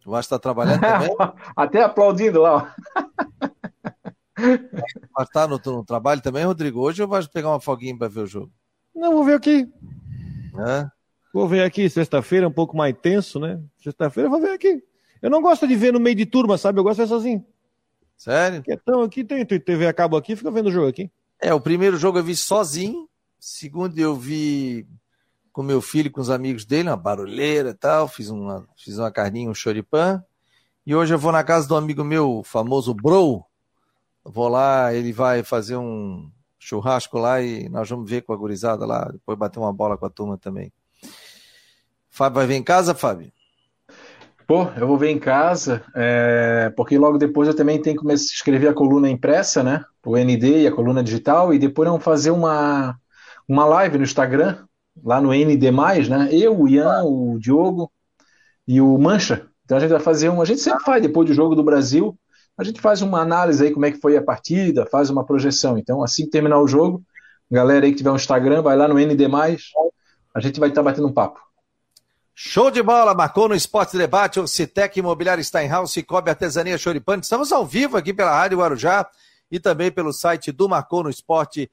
[0.00, 1.16] Tu acha que tá trabalhando também?
[1.54, 2.66] Até aplaudindo lá, ó.
[5.14, 6.80] Vai estar no, no, trabalho também, Rodrigo?
[6.80, 8.50] Hoje ou vai pegar uma foguinha para ver o jogo?
[8.94, 9.68] Não, vou ver aqui.
[10.66, 10.90] É?
[11.32, 13.60] Vou ver aqui, sexta-feira, um pouco mais tenso, né?
[13.82, 14.82] Sexta-feira vou ver aqui.
[15.20, 16.80] Eu não gosto de ver no meio de turma, sabe?
[16.80, 17.44] Eu gosto de ver sozinho.
[18.16, 18.62] Sério?
[18.66, 21.10] Então, aqui tem TV a cabo aqui, fica vendo o jogo aqui.
[21.40, 23.08] É, o primeiro jogo eu vi sozinho.
[23.38, 24.86] Segundo eu vi
[25.52, 28.08] com meu filho com os amigos dele, uma barulheira e tal.
[28.08, 30.22] Fiz uma, fiz uma carninha, um choripã.
[30.86, 33.44] E hoje eu vou na casa do amigo meu, famoso Bro.
[34.24, 38.84] Vou lá, ele vai fazer um churrasco lá e nós vamos ver com a gurizada
[38.86, 39.08] lá.
[39.10, 40.72] Depois bater uma bola com a turma também.
[42.10, 43.32] Fábio vai ver em casa, Fábio?
[44.46, 48.66] Pô, eu vou ver em casa, é, porque logo depois eu também tenho que escrever
[48.66, 49.84] a coluna impressa, né?
[50.04, 52.98] O ND e a coluna digital, e depois vamos fazer uma,
[53.46, 54.66] uma live no Instagram,
[55.02, 55.70] lá no ND,
[56.08, 56.28] né?
[56.32, 57.90] Eu, o Ian, o Diogo
[58.66, 59.46] e o Mancha.
[59.64, 60.42] Então a gente vai fazer um.
[60.42, 62.18] A gente sempre faz, depois do jogo do Brasil,
[62.56, 65.78] a gente faz uma análise aí como é que foi a partida, faz uma projeção.
[65.78, 67.02] Então, assim que terminar o jogo,
[67.50, 69.26] galera aí que tiver um Instagram, vai lá no ND,
[70.34, 71.40] a gente vai estar batendo um papo.
[72.34, 77.22] Show de bola, marcou no Esporte Debate, o Citec Imobiliário Steinhaus, Cobre Artesania Choripane.
[77.22, 79.06] Estamos ao vivo aqui pela Rádio Guarujá
[79.50, 81.66] e também pelo site do marconosport.com.br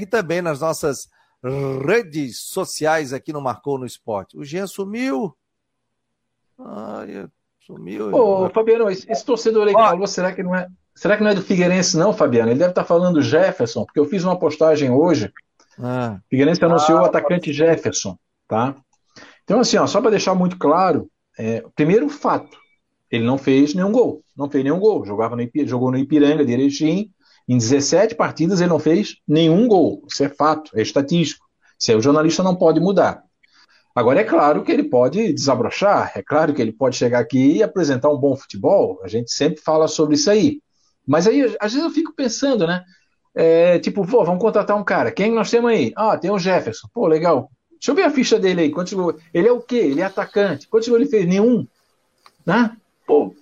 [0.00, 1.08] e também nas nossas
[1.42, 4.36] redes sociais aqui no Marcou no Esporte.
[4.36, 5.36] O Jean sumiu.
[6.58, 7.26] Ai,
[7.60, 8.14] sumiu.
[8.14, 10.66] Ô, Fabiano, esse, torcedor aí que falou, será que não é.
[10.94, 12.50] Será que não é do Figueirense, não, Fabiano?
[12.50, 15.32] Ele deve estar falando Jefferson, porque eu fiz uma postagem hoje.
[15.78, 16.18] Ah.
[16.28, 18.18] Figueirense anunciou ah, o atacante Jefferson,
[18.48, 18.74] tá?
[19.44, 21.08] Então, assim, ó, só para deixar muito claro,
[21.38, 22.58] é, primeiro fato,
[23.10, 24.22] ele não fez nenhum gol.
[24.36, 25.04] Não fez nenhum gol.
[25.06, 27.10] Jogava no Ipiranga, jogou no Ipiranga de Erechim.
[27.48, 30.04] Em 17 partidas ele não fez nenhum gol.
[30.06, 31.46] Isso é fato, é estatístico.
[31.80, 33.22] Isso aí o jornalista não pode mudar.
[33.94, 37.62] Agora, é claro que ele pode desabrochar, é claro que ele pode chegar aqui e
[37.62, 39.00] apresentar um bom futebol.
[39.02, 40.60] A gente sempre fala sobre isso aí.
[41.06, 42.84] Mas aí, às vezes eu fico pensando, né?
[43.34, 45.10] É, tipo, pô, vamos contratar um cara.
[45.10, 45.92] Quem nós temos aí?
[45.96, 46.86] Ah, tem o Jefferson.
[46.92, 47.50] Pô, legal.
[47.72, 48.70] Deixa eu ver a ficha dele aí.
[48.70, 48.92] Quantos?
[49.32, 49.76] Ele é o quê?
[49.76, 50.68] Ele é atacante.
[50.68, 51.26] Quantos ele fez?
[51.26, 51.66] Nenhum.
[52.44, 52.76] Né?
[53.06, 53.34] Pô,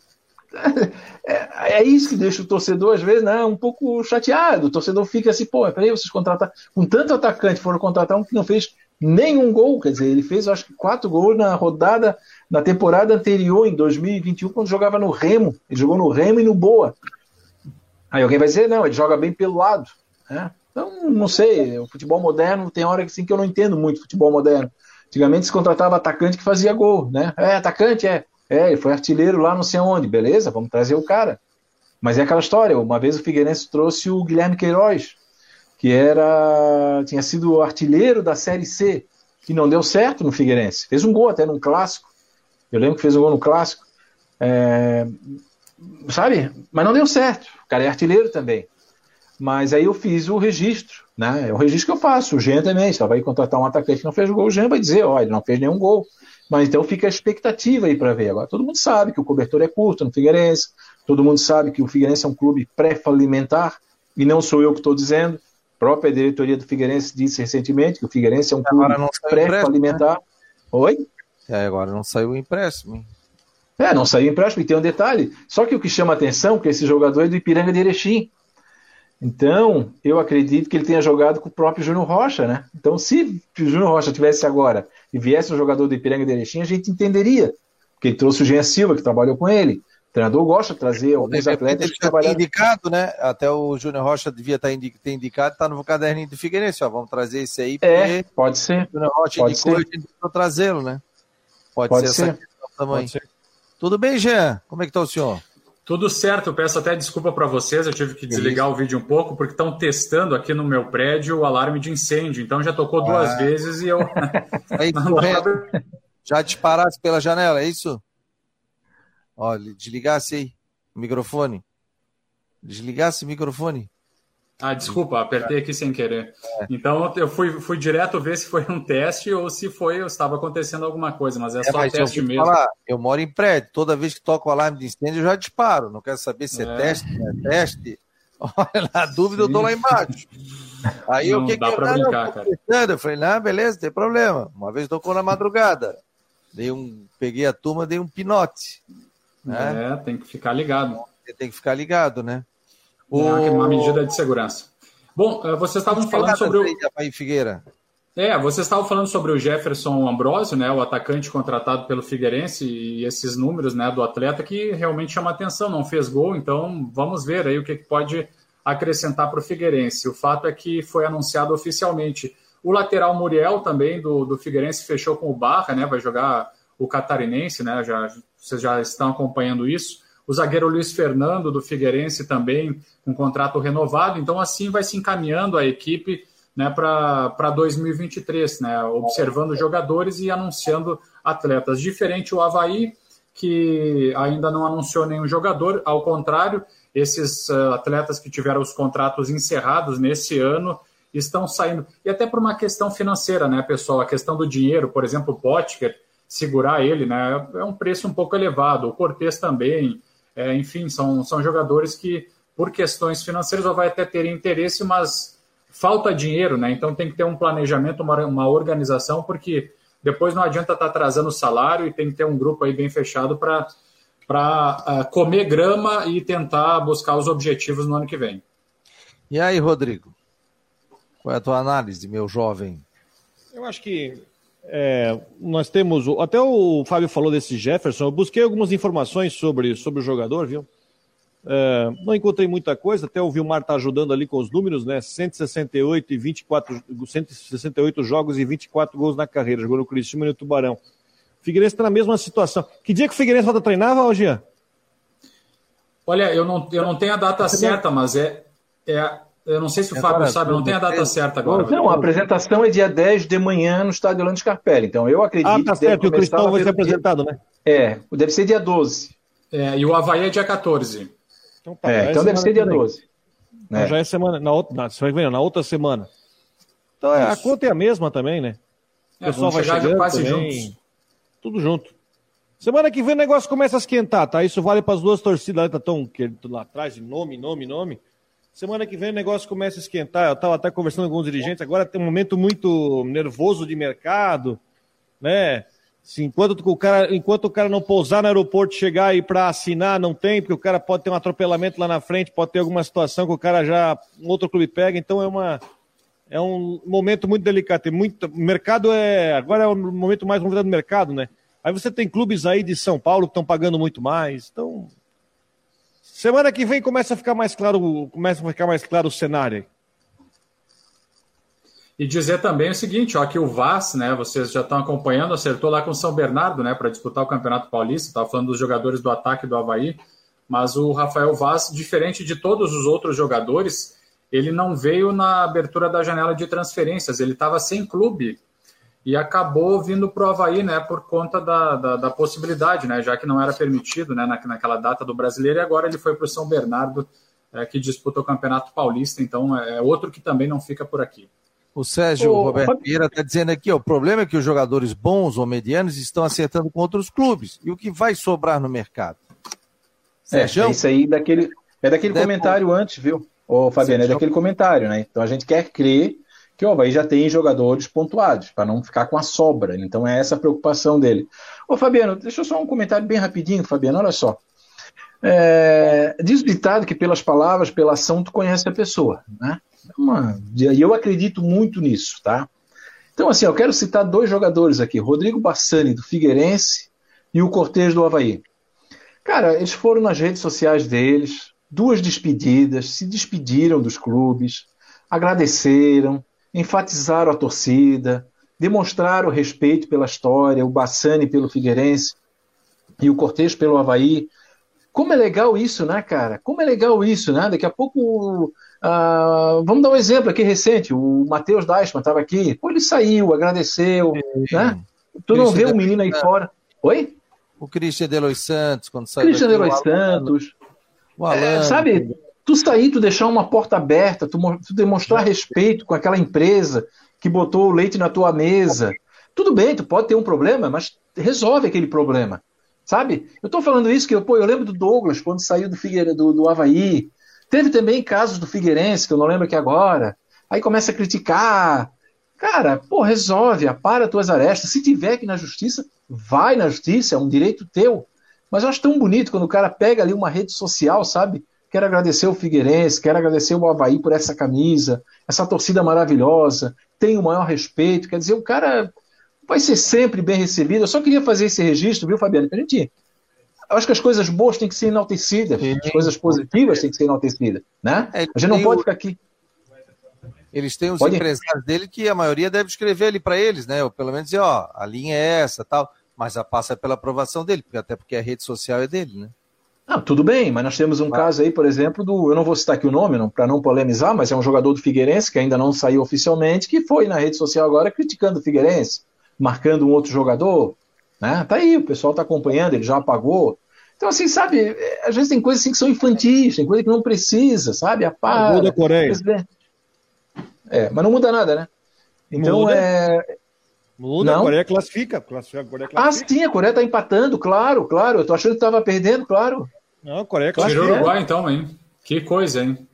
[1.27, 4.67] é, é, isso que deixa o torcedor, às vezes, né, um pouco chateado.
[4.67, 6.53] O torcedor fica assim, pô, peraí, vocês contrataram.
[6.75, 9.81] Com tanto atacante, foram contratar um que não fez nenhum gol.
[9.81, 12.17] Quer dizer, ele fez, acho que, quatro gols na rodada,
[12.51, 15.55] na temporada anterior, em 2021, quando jogava no Remo.
[15.69, 16.95] Ele jogou no Remo e no Boa.
[18.11, 19.91] Aí alguém vai dizer, não, ele joga bem pelo lado.
[20.31, 20.51] Né?
[20.71, 24.01] Então, não sei, o futebol moderno tem hora que, assim, que eu não entendo muito
[24.01, 24.71] futebol moderno.
[25.07, 27.33] Antigamente se contratava atacante que fazia gol, né?
[27.37, 28.25] É, atacante, é.
[28.49, 30.07] É, ele foi artilheiro lá não sei onde.
[30.07, 31.41] Beleza, vamos trazer o cara.
[32.01, 35.17] Mas é aquela história, uma vez o Figueirense trouxe o Guilherme Queiroz,
[35.79, 39.05] que era tinha sido artilheiro da Série C,
[39.45, 40.87] que não deu certo no Figueirense.
[40.87, 42.09] Fez um gol até num clássico.
[42.71, 43.85] Eu lembro que fez um gol no clássico.
[44.39, 45.07] É,
[46.09, 46.51] sabe?
[46.71, 47.47] Mas não deu certo.
[47.65, 48.67] O cara é artilheiro também.
[49.39, 51.49] Mas aí eu fiz o registro, né?
[51.49, 52.37] É o registro que eu faço.
[52.37, 54.81] O Jean também, se vai contratar um atacante que não fez gol, o Jean vai
[54.81, 56.07] dizer, ó, ele não fez nenhum gol.
[56.51, 58.31] Mas então fica a expectativa aí para ver.
[58.31, 60.69] Agora, todo mundo sabe que o cobertor é curto no Figueirense,
[61.07, 63.79] todo mundo sabe que o Figueirense é um clube pré-falimentar,
[64.17, 65.37] e não sou eu que estou dizendo.
[65.37, 68.95] A própria diretoria do Figueirense disse recentemente que o Figueirense é um clube
[69.29, 70.15] pré-falimentar.
[70.15, 70.23] Né?
[70.73, 71.07] Oi?
[71.49, 73.05] É, agora não saiu o empréstimo.
[73.79, 75.33] É, não saiu o empréstimo, e tem um detalhe.
[75.47, 78.31] Só que o que chama atenção é que esse jogador é do Ipiranga de Erechim.
[79.21, 82.65] Então, eu acredito que ele tenha jogado com o próprio Júnior Rocha, né?
[82.75, 84.87] Então, se o Júnior Rocha tivesse agora
[85.17, 87.55] e viesse um jogador do Ipiranga de Erechim, a gente entenderia.
[87.95, 89.77] Porque ele trouxe o Jean Silva, que trabalhou com ele.
[90.11, 92.35] O treinador gosta de trazer alguns atletas que trabalharam.
[92.35, 93.15] indicado, né?
[93.19, 96.91] Até o Júnior Rocha devia estar indi ter indicado, está no caderninho do Figueirense, ó.
[96.91, 97.79] Vamos trazer esse aí.
[97.81, 98.87] É, pode ser.
[98.89, 100.03] O Júnior Rocha pode indicou, ser.
[100.23, 101.01] a trazê-lo, né?
[101.75, 102.39] Pode, pode ser, ser.
[102.77, 103.23] Pode ser.
[103.81, 104.61] Tudo bem, Jean?
[104.69, 105.41] Como é que está o senhor?
[105.87, 109.03] Tudo certo, eu peço até desculpa para vocês, eu tive que desligar o vídeo um
[109.03, 113.03] pouco, porque estão testando aqui no meu prédio o alarme de incêndio, então já tocou
[113.03, 113.05] ah.
[113.05, 114.01] duas vezes e eu.
[114.81, 114.91] Aí,
[116.27, 118.03] já disparasse pela janela, é isso?
[119.37, 120.53] Olha, desligasse aí
[120.93, 121.65] o microfone.
[122.61, 123.89] Desligasse o microfone.
[124.61, 126.33] Ah, desculpa, apertei aqui sem querer.
[126.61, 126.67] É.
[126.71, 130.87] Então eu fui, fui direto ver se foi um teste ou se foi estava acontecendo
[130.87, 132.45] alguma coisa, mas é, é só mas teste mesmo.
[132.45, 135.37] Falar, eu moro em prédio, toda vez que toco o alarme de incêndio eu já
[135.37, 135.91] disparo.
[135.91, 138.01] Não quero saber se é, é teste, não é teste.
[138.41, 139.49] Olha, na dúvida Sim.
[139.49, 140.27] eu tô lá embaixo.
[141.09, 142.93] Aí não, o que dá que eu, brincar, cara.
[142.93, 144.51] eu falei, não, beleza, tem problema.
[144.55, 145.99] Uma vez tocou na madrugada.
[146.53, 148.83] Dei um, peguei a turma, dei um pinote.
[149.45, 149.93] Né?
[149.93, 150.99] É, tem que ficar ligado.
[151.37, 152.45] Tem que ficar ligado, né?
[153.11, 153.21] O...
[153.21, 154.67] É uma medida de segurança.
[155.15, 157.13] Bom, eh, vocês estavam falando sobre o.
[157.13, 157.65] Figueira.
[158.15, 163.05] É, vocês estavam falando sobre o Jefferson Ambrosio, né, o atacante contratado pelo Figueirense e
[163.05, 167.47] esses números, né, do atleta que realmente chama atenção, não fez gol, então vamos ver
[167.47, 168.27] aí o que pode
[168.65, 170.09] acrescentar para o Figueirense.
[170.09, 172.35] O fato é que foi anunciado oficialmente.
[172.63, 176.89] O lateral Muriel também do, do Figueirense fechou com o Barra, né, vai jogar o
[176.89, 182.81] catarinense, né, já, vocês já estão acompanhando isso o zagueiro Luiz Fernando do Figueirense também
[183.05, 184.19] com contrato renovado.
[184.19, 186.25] Então, assim vai se encaminhando a equipe
[186.57, 191.81] né, para 2023, né, observando jogadores e anunciando atletas.
[191.81, 192.95] Diferente o Havaí,
[193.35, 196.65] que ainda não anunciou nenhum jogador, ao contrário,
[196.95, 200.81] esses uh, atletas que tiveram os contratos encerrados nesse ano
[201.13, 201.87] estão saindo.
[202.03, 204.01] E até por uma questão financeira, né, pessoal?
[204.01, 205.95] A questão do dinheiro, por exemplo, o Potker,
[206.27, 208.89] segurar ele, né, é um preço um pouco elevado.
[208.89, 210.01] O Cortez também,
[210.37, 216.15] é, enfim, são, são jogadores que, por questões financeiras, vai até ter interesse, mas falta
[216.15, 216.71] dinheiro, né?
[216.71, 219.73] Então tem que ter um planejamento, uma, uma organização, porque
[220.03, 222.73] depois não adianta estar tá atrasando o salário e tem que ter um grupo aí
[222.73, 223.67] bem fechado para
[224.27, 228.43] para uh, comer grama e tentar buscar os objetivos no ano que vem.
[229.31, 230.13] E aí, Rodrigo?
[231.23, 232.85] Qual é a tua análise, meu jovem?
[233.55, 234.21] Eu acho que
[234.69, 236.07] é, nós temos.
[236.19, 238.05] Até o Fábio falou desse Jefferson.
[238.05, 240.67] Eu busquei algumas informações sobre, sobre o jogador, viu?
[241.49, 245.01] É, não encontrei muita coisa, até o Vilmar está ajudando ali com os números, né?
[245.01, 250.35] 168 e 24, 168 jogos e 24 gols na carreira, jogou no Criciúma e no
[250.35, 250.73] Tubarão.
[250.75, 250.79] O
[251.43, 252.65] Figueirense está na mesma situação.
[252.83, 254.43] Que dia que o Figueirense volta a treinar, Valgian?
[256.05, 258.45] Olha, eu não, eu não tenho a data certa, mas é,
[258.85, 261.63] é eu não sei se o é Fábio sabe, não tem a data certa agora.
[261.71, 264.89] Não, a apresentação é dia 10 de manhã no estádio Orlando Scarpelli.
[264.89, 265.79] Então eu acredito ah, tá que.
[265.79, 267.33] certo, o Cristão vai ser apresentado, dia...
[267.33, 267.39] né?
[267.65, 269.15] É, deve ser dia 12.
[269.53, 271.09] É, e o Havaí é dia 14.
[271.61, 273.05] Então, tá, é, então deve ser dia 12.
[273.67, 273.87] Então, é.
[273.87, 276.09] Já é semana, na outra, na, você vai na outra semana.
[276.99, 278.57] Então é, a conta é a mesma também, né?
[279.21, 280.79] O é, pessoal vai chegar quase também, juntos.
[281.41, 281.95] Tudo junto.
[282.59, 284.43] Semana que vem o negócio começa a esquentar, tá?
[284.43, 286.11] Isso vale para as duas torcidas, tá tão
[286.45, 288.01] lá atrás, nome, nome, nome.
[288.57, 290.29] Semana que vem o negócio começa a esquentar.
[290.29, 291.61] Eu estava até conversando com alguns dirigentes.
[291.61, 294.59] Agora tem um momento muito nervoso de mercado,
[295.21, 295.67] né?
[296.03, 300.01] Assim, enquanto, o cara, enquanto o cara não pousar no aeroporto, chegar aí para assinar,
[300.01, 302.83] não tem, porque o cara pode ter um atropelamento lá na frente, pode ter alguma
[302.83, 303.99] situação que o cara já.
[304.19, 304.97] Um outro clube pega.
[304.97, 305.61] Então é uma.
[306.31, 307.83] É um momento muito delicado.
[307.83, 309.35] Tem muito, mercado é.
[309.35, 311.29] Agora é o momento mais movimentado do mercado, né?
[311.63, 314.49] Aí você tem clubes aí de São Paulo que estão pagando muito mais.
[314.51, 314.89] Então,
[316.17, 319.67] Semana que vem começa a ficar mais claro, começa a ficar mais claro o cenário.
[321.99, 325.69] E dizer também o seguinte, ó, que o Vaz, né, vocês já estão acompanhando, acertou
[325.69, 329.03] lá com o São Bernardo, né, para disputar o Campeonato Paulista, estava falando dos jogadores
[329.03, 329.95] do ataque do Havaí,
[330.49, 333.99] mas o Rafael Vaz, diferente de todos os outros jogadores,
[334.33, 338.41] ele não veio na abertura da janela de transferências, ele estava sem clube
[339.07, 343.17] e acabou vindo para o Havaí, né, por conta da, da, da, possibilidade, né, já
[343.17, 346.25] que não era permitido, né, na, naquela data do brasileiro, e agora ele foi para
[346.25, 347.09] o São Bernardo,
[347.53, 351.01] é, que disputa o Campeonato Paulista, então é, é outro que também não fica por
[351.01, 351.31] aqui.
[351.73, 352.81] O Sérgio Ô, Roberto.
[352.83, 356.25] Vieira está dizendo aqui, ó, o problema é que os jogadores bons ou medianos estão
[356.25, 357.61] acertando com outros clubes.
[357.63, 359.19] E o que vai sobrar no mercado?
[360.33, 361.51] É, é isso aí daquele,
[361.81, 362.25] é daquele Depois...
[362.25, 363.29] comentário antes, viu?
[363.47, 365.07] Ô, Fabiano, é daquele comentário, né?
[365.09, 366.17] Então a gente quer crer
[366.57, 369.77] que o Havaí já tem jogadores pontuados, para não ficar com a sobra.
[369.77, 371.29] Então é essa a preocupação dele.
[371.69, 374.39] Ô, Fabiano, deixa só um comentário bem rapidinho, Fabiano, olha só.
[375.23, 379.61] É, diz o ditado que pelas palavras, pela ação, tu conhece a pessoa, né?
[380.57, 382.49] E eu acredito muito nisso, tá?
[383.13, 386.91] Então, assim, eu quero citar dois jogadores aqui: Rodrigo Bassani, do Figueirense,
[387.33, 388.43] e o Cortez do Havaí.
[389.25, 394.67] Cara, eles foram nas redes sociais deles, duas despedidas, se despediram dos clubes,
[395.11, 398.27] agradeceram, enfatizaram a torcida,
[398.59, 402.15] demonstraram respeito pela história, o Bassani pelo Figueirense
[403.01, 404.29] e o Cortez pelo Havaí.
[404.93, 406.41] Como é legal isso, né, cara?
[406.43, 407.51] Como é legal isso, né?
[407.51, 408.53] Daqui a pouco
[408.87, 410.93] Uh, vamos dar um exemplo aqui recente.
[410.93, 412.55] O Matheus Deichmann estava aqui.
[412.55, 414.13] Pô, ele saiu, agradeceu.
[414.53, 414.79] Né?
[415.27, 416.51] Tu não vê o um menino aí fora.
[416.83, 417.17] Oi?
[417.59, 419.29] O Christian Delois Santos, quando saiu.
[419.29, 420.55] Christian Delois Santos.
[421.17, 422.15] O Alan, é, sabe,
[422.47, 426.87] tu sair, tu deixar uma porta aberta, tu, tu demonstrar respeito com aquela empresa
[427.21, 428.95] que botou o leite na tua mesa.
[429.35, 432.43] Tudo bem, tu pode ter um problema, mas resolve aquele problema.
[432.87, 433.29] Sabe?
[433.43, 436.17] Eu estou falando isso que eu, pô, eu lembro do Douglas, quando saiu do Figueiredo,
[436.17, 437.11] do, do Havaí,
[437.49, 440.17] Teve também casos do Figueirense, que eu não lembro aqui agora.
[440.51, 441.91] Aí começa a criticar.
[442.37, 444.71] Cara, pô, resolve, apara tuas arestas.
[444.71, 448.07] Se tiver que na justiça, vai na justiça, é um direito teu.
[448.51, 451.45] Mas eu acho tão bonito quando o cara pega ali uma rede social, sabe?
[451.71, 457.21] Quero agradecer o Figueirense, quero agradecer o Havaí por essa camisa, essa torcida maravilhosa, tenho
[457.21, 458.09] o maior respeito.
[458.09, 458.93] Quer dizer, o cara
[459.47, 460.85] vai ser sempre bem recebido.
[460.85, 462.49] Eu só queria fazer esse registro, viu, Fabiano?
[462.49, 462.91] Pra gente
[463.69, 465.77] eu acho que as coisas boas têm que ser enaltecidas, Sim.
[465.83, 468.09] as coisas positivas têm que ser enaltecidas, né?
[468.13, 468.81] É, a gente não pode o...
[468.81, 469.19] ficar aqui.
[470.53, 471.17] Eles têm os pode?
[471.17, 473.83] empresários dele que a maioria deve escrever ali para eles, né?
[473.83, 477.45] Ou pelo menos dizer, ó, a linha é essa, tal, mas a passa pela aprovação
[477.45, 479.31] dele, até porque a rede social é dele, né?
[479.87, 481.17] Ah, tudo bem, mas nós temos um ah.
[481.17, 482.31] caso aí, por exemplo, do.
[482.31, 484.81] Eu não vou citar aqui o nome, para não polemizar, mas é um jogador do
[484.81, 489.03] Figueirense que ainda não saiu oficialmente, que foi na rede social agora criticando o Figueirense,
[489.39, 490.75] marcando um outro jogador,
[491.21, 491.45] né?
[491.49, 493.59] Tá aí, o pessoal está acompanhando, ele já apagou.
[493.97, 497.01] Então, assim, sabe, às vezes tem coisas assim que são infantis, tem coisa que não
[497.01, 498.05] precisa, sabe?
[498.05, 498.57] Apaga.
[498.57, 499.13] Muda a Coreia.
[500.69, 501.69] É, mas não muda nada, né?
[502.31, 502.75] Então muda.
[502.75, 503.37] é.
[503.99, 504.41] Muda, não.
[504.41, 505.21] a Coreia classifica.
[505.21, 506.27] classifica, a Coreia ah, classifica.
[506.27, 508.19] Ah, sim, a Coreia está empatando, claro, claro.
[508.19, 509.67] Eu tô achando que estava perdendo, claro.
[510.07, 510.83] Não, a Coreia classifica.
[510.83, 511.77] Tirou o Uruguai, então, hein?
[512.05, 512.89] Que coisa, hein?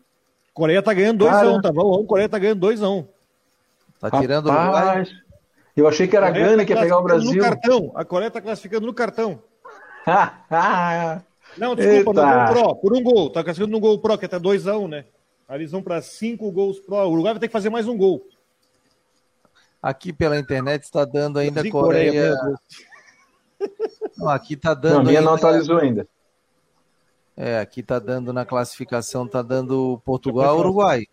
[0.54, 2.06] Coreia tá ganhando 2x1, um, tá bom?
[2.06, 2.88] Coreia tá ganhando 2x1.
[2.88, 3.06] Um.
[4.00, 5.04] Tá tirando o Uruguai.
[5.76, 7.34] Eu achei que era a Gana que ia pegar o Brasil.
[7.34, 7.92] No cartão.
[7.94, 9.42] A Coreia tá classificando no cartão.
[11.58, 12.12] não, desculpa, Eita.
[12.14, 13.28] no gol pro, por um gol.
[13.30, 15.04] Tá classificando no gol pro, que é até 2x1, um, né?
[15.46, 16.96] Aí eles vão para cinco gols pro.
[16.96, 18.26] O Uruguai vai ter que fazer mais um gol.
[19.82, 22.34] Aqui pela internet está dando ainda Coreia.
[22.34, 22.56] Coreia
[24.16, 24.94] não, aqui está dando.
[24.94, 25.30] Não, a minha ainda...
[25.30, 26.08] não atualizou ainda.
[27.36, 31.06] É, aqui está dando na classificação, está dando Portugal Uruguai.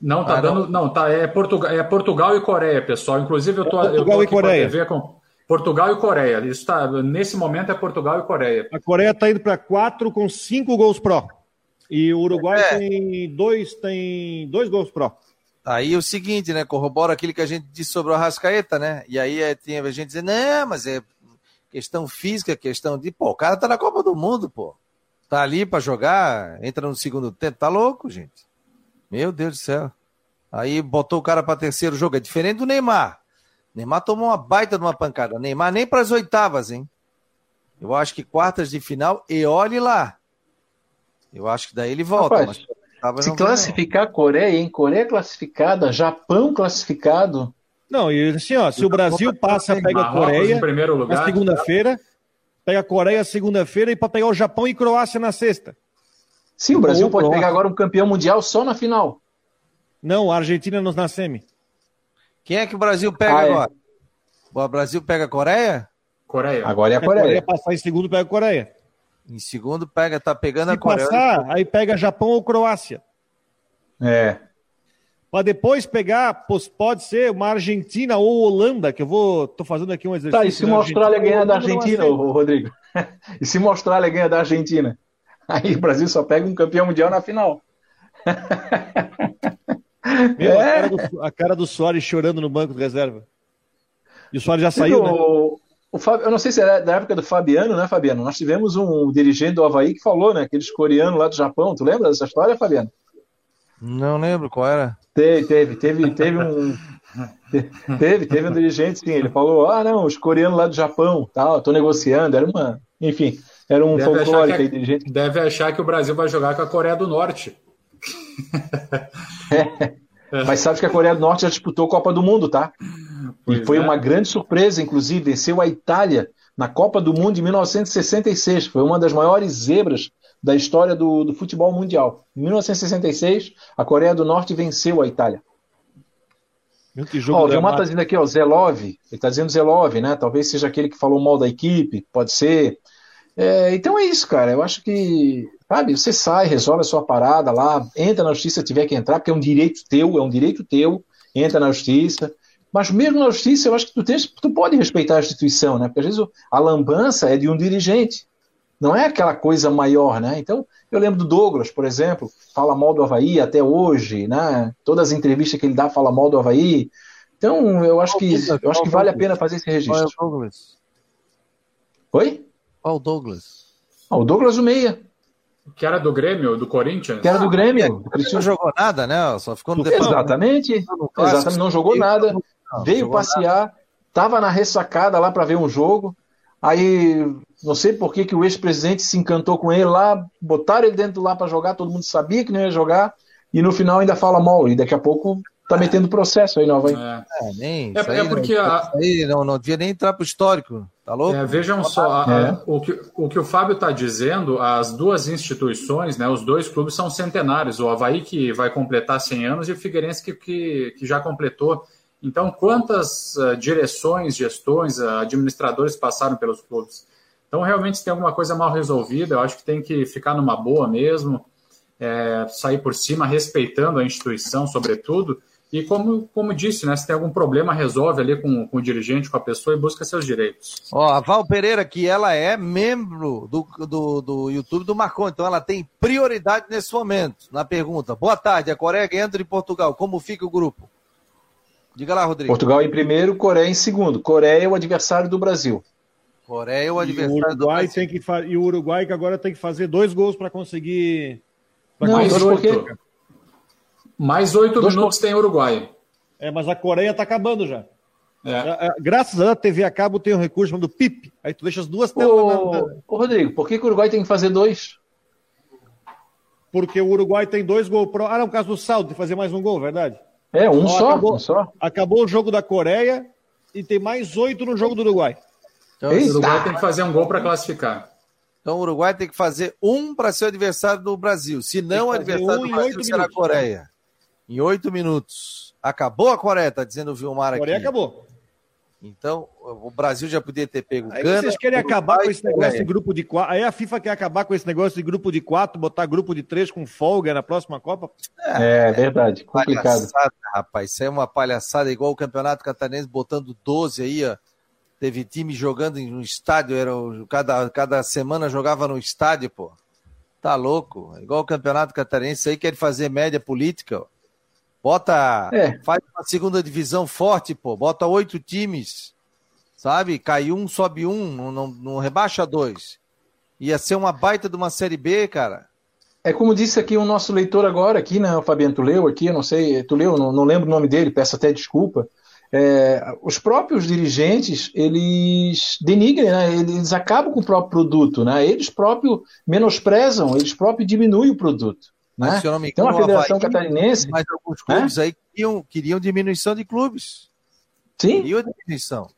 [0.00, 0.68] Não, tá ah, dando.
[0.68, 3.20] Não, não tá, é, Portugal, é Portugal e Coreia, pessoal.
[3.20, 4.86] Inclusive, eu tô, Portugal eu tô e Coreia.
[4.86, 6.38] com Portugal e Coreia.
[6.46, 8.68] Isso tá, nesse momento é Portugal e Coreia.
[8.72, 11.28] A Coreia está indo para quatro com cinco gols pró.
[11.90, 12.78] E o Uruguai é.
[12.78, 15.18] tem dois, tem dois gols pró.
[15.64, 16.64] Aí o seguinte, né?
[16.64, 19.04] Corrobora aquilo que a gente disse sobre o Arrascaeta, né?
[19.06, 21.02] E aí é, tinha a gente dizendo, não, mas é
[21.70, 23.10] questão física, questão de.
[23.10, 24.74] Pô, o cara tá na Copa do Mundo, pô.
[25.30, 27.56] Tá ali para jogar, entra no segundo tempo.
[27.56, 28.44] Tá louco, gente.
[29.08, 29.92] Meu Deus do céu.
[30.50, 32.16] Aí botou o cara para terceiro jogo.
[32.16, 33.20] É diferente do Neymar.
[33.72, 35.38] Neymar tomou uma baita de uma pancada.
[35.38, 36.88] Neymar nem para as oitavas, hein?
[37.80, 40.16] Eu acho que quartas de final e olhe lá.
[41.32, 42.38] Eu acho que daí ele volta.
[43.00, 44.68] Rapaz, se classificar a Coreia, hein?
[44.68, 47.54] Coreia classificada, Japão classificado.
[47.88, 50.60] Não, e assim, ó, se o Brasil passa, pega a Coreia
[51.06, 52.00] na segunda-feira,
[52.70, 55.76] pega a Coreia segunda-feira e para pegar o Japão e Croácia na sexta.
[56.56, 59.20] Sim, o Brasil pode pegar agora um campeão mundial só na final.
[60.00, 61.44] Não, a Argentina nos na semi.
[62.44, 63.50] Quem é que o Brasil pega ah, é.
[63.50, 63.70] agora?
[64.54, 65.88] O Brasil pega a Coreia?
[66.26, 66.66] Coreia.
[66.66, 67.24] Agora é a Coreia.
[67.24, 68.72] Coreia passar em segundo, pega a Coreia.
[69.28, 71.08] Em segundo, pega, tá pegando Se a Coreia.
[71.08, 73.02] passar, aí pega Japão ou Croácia.
[74.00, 74.38] É.
[75.30, 79.46] Para depois pegar, pode ser uma Argentina ou Holanda, que eu vou.
[79.46, 80.40] tô fazendo aqui um exercício.
[80.40, 82.70] Tá, e se uma Austrália ganhar da Argentina, Rodrigo?
[83.40, 84.98] e se uma Austrália ganha da Argentina?
[85.46, 87.60] Aí o Brasil só pega um campeão mundial na final.
[90.36, 90.60] Meu, é.
[90.60, 93.24] a, cara do, a, cara do, Soares chorando no banco de reserva.
[94.32, 95.10] E o Soares já saiu, né?
[95.12, 95.60] o,
[95.92, 98.24] o Fábio, eu não sei se era da época do Fabiano, né, Fabiano?
[98.24, 100.42] Nós tivemos um dirigente do Havaí que falou, né?
[100.42, 101.74] Aqueles coreanos lá do Japão.
[101.74, 102.90] Tu lembra dessa história, Fabiano?
[103.80, 104.96] Não lembro qual era.
[105.14, 106.76] Teve, teve, teve, teve um.
[107.98, 109.10] Teve, teve um dirigente, sim.
[109.10, 112.36] Ele falou: ah, não, os coreanos lá do Japão, tal, tô negociando.
[112.36, 112.80] Era uma.
[113.00, 113.38] Enfim,
[113.68, 115.12] era um deve folclore achar que, dirigente.
[115.12, 117.56] Deve achar que o Brasil vai jogar com a Coreia do Norte.
[120.32, 120.44] É.
[120.44, 122.72] Mas sabe que a Coreia do Norte já disputou a Copa do Mundo, tá?
[123.44, 123.80] Pois e foi é.
[123.80, 128.66] uma grande surpresa, inclusive, venceu a Itália na Copa do Mundo de 1966.
[128.66, 130.10] Foi uma das maiores zebras
[130.42, 132.26] da história do, do futebol mundial.
[132.36, 135.42] Em 1966, a Coreia do Norte venceu a Itália.
[137.32, 140.16] Ó, o Vilmar está dizendo aqui, ó, Zelov, ele está dizendo Zelov, né?
[140.16, 142.78] Talvez seja aquele que falou mal da equipe, pode ser.
[143.36, 144.50] É, então é isso, cara.
[144.50, 148.66] Eu acho que, sabe, você sai, resolve a sua parada lá, entra na justiça se
[148.66, 152.32] tiver que entrar, porque é um direito teu, é um direito teu, entra na justiça.
[152.72, 155.86] Mas mesmo na justiça, eu acho que tu, tens, tu pode respeitar a instituição, né?
[155.86, 156.20] Porque às vezes
[156.50, 158.26] a lambança é de um dirigente
[158.80, 160.38] não é aquela coisa maior, né?
[160.38, 164.74] Então, eu lembro do Douglas, por exemplo, fala mal do Havaí até hoje, né?
[164.82, 166.90] Todas as entrevistas que ele dá fala mal do Havaí.
[167.36, 170.10] Então, eu acho que, eu acho que vale a pena fazer esse registro.
[170.16, 170.78] Qual é o Douglas?
[172.12, 172.46] Oi?
[172.80, 173.66] Qual o Douglas?
[174.10, 174.98] Ah, o Douglas o Meia.
[175.76, 177.20] Que era do Grêmio, do Corinthians?
[177.20, 178.02] Que era do Grêmio.
[178.12, 179.38] Ah, do não jogou nada, né?
[179.38, 180.84] Só ficou no Exatamente.
[181.18, 182.34] Exatamente, não jogou nada.
[182.84, 183.74] Veio passear,
[184.08, 186.16] estava na ressacada lá para ver um jogo.
[186.60, 187.24] Aí
[187.62, 191.22] não sei por que, que o ex-presidente se encantou com ele lá, botaram ele dentro
[191.22, 193.14] lá para jogar, todo mundo sabia que não ia jogar,
[193.52, 196.90] e no final ainda fala mal, e daqui a pouco tá metendo processo aí, Nova.
[196.90, 198.92] É, é, nem, é, é porque não, a...
[198.94, 201.36] aí não, não devia nem entrar pro histórico, tá louco?
[201.36, 202.62] É, vejam só, a, a, é.
[202.66, 206.94] o, que, o que o Fábio está dizendo, as duas instituições, né, os dois clubes
[206.94, 211.06] são centenários, o Havaí que vai completar 100 anos e o Figueirense que, que, que
[211.06, 211.84] já completou.
[212.22, 217.06] Então, quantas uh, direções, gestões, uh, administradores passaram pelos clubes?
[217.50, 220.54] Então, realmente, se tem alguma coisa mal resolvida, eu acho que tem que ficar numa
[220.54, 221.44] boa mesmo,
[221.98, 225.42] é, sair por cima, respeitando a instituição, sobretudo.
[225.72, 229.28] E como, como disse, né, se tem algum problema, resolve ali com, com o dirigente,
[229.28, 230.88] com a pessoa e busca seus direitos.
[230.92, 235.44] Ó, a Val Pereira aqui, ela é membro do, do, do YouTube do Marcon, então
[235.44, 237.46] ela tem prioridade nesse momento.
[237.50, 240.88] Na pergunta, boa tarde, a Coreia ganhando de Portugal, como fica o grupo?
[241.96, 242.52] Diga lá, Rodrigo.
[242.52, 244.20] Portugal em primeiro, Coreia em segundo.
[244.20, 245.82] Coreia é o adversário do Brasil.
[246.50, 249.38] Coreia é o adversário e o Uruguai do tem que E o Uruguai que agora
[249.38, 251.40] tem que fazer dois gols para conseguir.
[251.96, 252.98] Pra mais oito.
[254.18, 255.24] Mais oito minutos por...
[255.24, 255.88] tem Uruguai.
[256.40, 257.84] É, mas a Coreia está acabando já.
[258.44, 258.50] É.
[258.50, 258.86] é.
[258.86, 261.32] É, graças a TV a cabo tem um recurso do PIP.
[261.44, 262.32] Aí tu deixa as duas telas.
[262.32, 262.84] Ô, na...
[263.06, 264.98] Ô Rodrigo, por que, que o Uruguai tem que fazer dois?
[266.72, 268.10] Porque o Uruguai tem dois gols.
[268.10, 268.26] Pro...
[268.26, 270.18] Ah, no caso do saldo, de fazer mais um gol, verdade?
[270.52, 271.72] É, um, só, acabou, um só.
[271.78, 273.24] Acabou o jogo da Coreia
[273.72, 275.36] e tem mais oito no jogo do Uruguai.
[276.00, 278.10] Então, o Uruguai tem que fazer um gol para classificar.
[278.62, 281.60] Então o Uruguai tem que fazer um para ser o adversário do Brasil.
[281.62, 283.88] Se não, o adversário um do Brasil será a Coreia.
[284.48, 285.74] Em oito minutos.
[285.82, 287.60] Acabou a Coreia, está dizendo o Vilmar aqui.
[287.60, 288.26] Coreia acabou.
[289.02, 292.76] Então, o Brasil já podia ter pego Aí Gana, vocês querem acabar com esse negócio
[292.76, 293.54] de grupo de quatro.
[293.54, 296.42] Aí a FIFA quer acabar com esse negócio de grupo de quatro, botar grupo de
[296.42, 298.10] três com folga na próxima Copa.
[298.38, 300.06] É, é verdade, complicado.
[300.54, 300.90] rapaz.
[300.92, 304.36] Isso é uma palhaçada, igual o Campeonato Catarinense botando 12 aí, ó.
[305.00, 306.92] Teve time jogando em um estádio, era,
[307.26, 309.72] cada, cada semana jogava no estádio, pô.
[310.42, 311.14] Tá louco.
[311.20, 314.06] Igual o Campeonato Catarinense aí quer fazer média política, ó.
[314.82, 315.50] Bota.
[315.52, 315.78] É.
[315.82, 317.74] Faz uma segunda divisão forte, pô.
[317.76, 319.14] Bota oito times.
[319.74, 320.18] Sabe?
[320.18, 322.98] Cai um, sobe um, não, não, não rebaixa dois.
[323.58, 325.66] Ia ser uma baita de uma Série B, cara.
[326.22, 328.36] É como disse aqui o nosso leitor agora, aqui, né?
[328.36, 330.86] O Fabiano, tu leu aqui, eu não sei, tu leu, não, não lembro o nome
[330.86, 332.06] dele, peço até desculpa.
[332.52, 336.56] É, os próprios dirigentes, eles denigrem, né?
[336.56, 338.44] eles acabam com o próprio produto, né?
[338.44, 341.92] Eles próprios menosprezam, eles próprios diminuem o produto.
[342.18, 342.28] Né?
[342.28, 344.08] Mas, engano, então a Federação Havaí, Catarinense.
[344.10, 345.04] Mas alguns clubes né?
[345.04, 347.30] aí queriam, queriam diminuição de clubes.
[347.98, 348.22] Sim.
[348.22, 349.08] Queriam diminuição.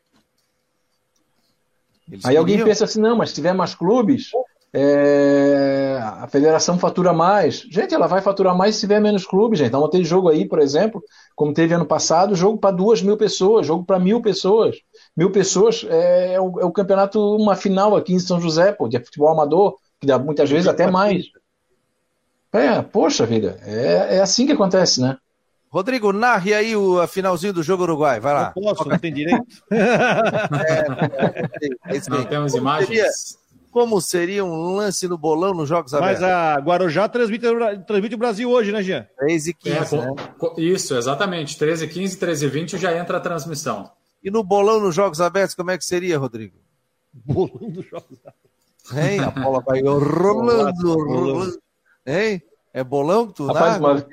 [2.10, 2.40] Eles aí queriam...
[2.40, 4.30] alguém pensa assim, não, mas se tiver mais clubes,
[4.74, 5.98] é...
[6.00, 7.66] a federação fatura mais.
[7.70, 9.68] Gente, ela vai faturar mais se tiver menos clubes, gente.
[9.68, 11.02] Então, ter jogo aí, por exemplo,
[11.34, 14.76] como teve ano passado, jogo para duas mil pessoas, jogo para mil pessoas.
[15.16, 18.88] Mil pessoas é, é, o, é, o, campeonato, uma final aqui em São José, pô,
[18.88, 21.26] de futebol amador, que dá muitas vezes até mais.
[22.52, 25.16] É, poxa vida, é, é assim que acontece, né?
[25.72, 28.52] Rodrigo, narre aí o finalzinho do jogo Uruguai, vai lá.
[28.54, 29.42] Não posso, não tem direito.
[29.72, 30.84] é,
[31.88, 32.88] é, é, não temos imagens.
[32.88, 33.10] Seria,
[33.72, 36.20] como seria um lance no bolão nos Jogos Abertos?
[36.20, 37.46] Mas a Guarujá transmite,
[37.86, 39.08] transmite o Brasil hoje, né, Jean?
[39.18, 40.14] 13 e 15, é, né?
[40.58, 41.56] Isso, exatamente.
[41.56, 43.90] 13 e 15, 13 e 20 já entra a transmissão.
[44.22, 46.56] E no bolão nos Jogos Abertos, como é que seria, Rodrigo?
[47.12, 48.42] Bolão dos Jogos Abertos.
[48.94, 49.20] Hein?
[49.20, 51.58] A bola vai rolando, rolando.
[52.06, 52.42] Hein?
[52.74, 54.06] É bolão que tu Rapaz, uma,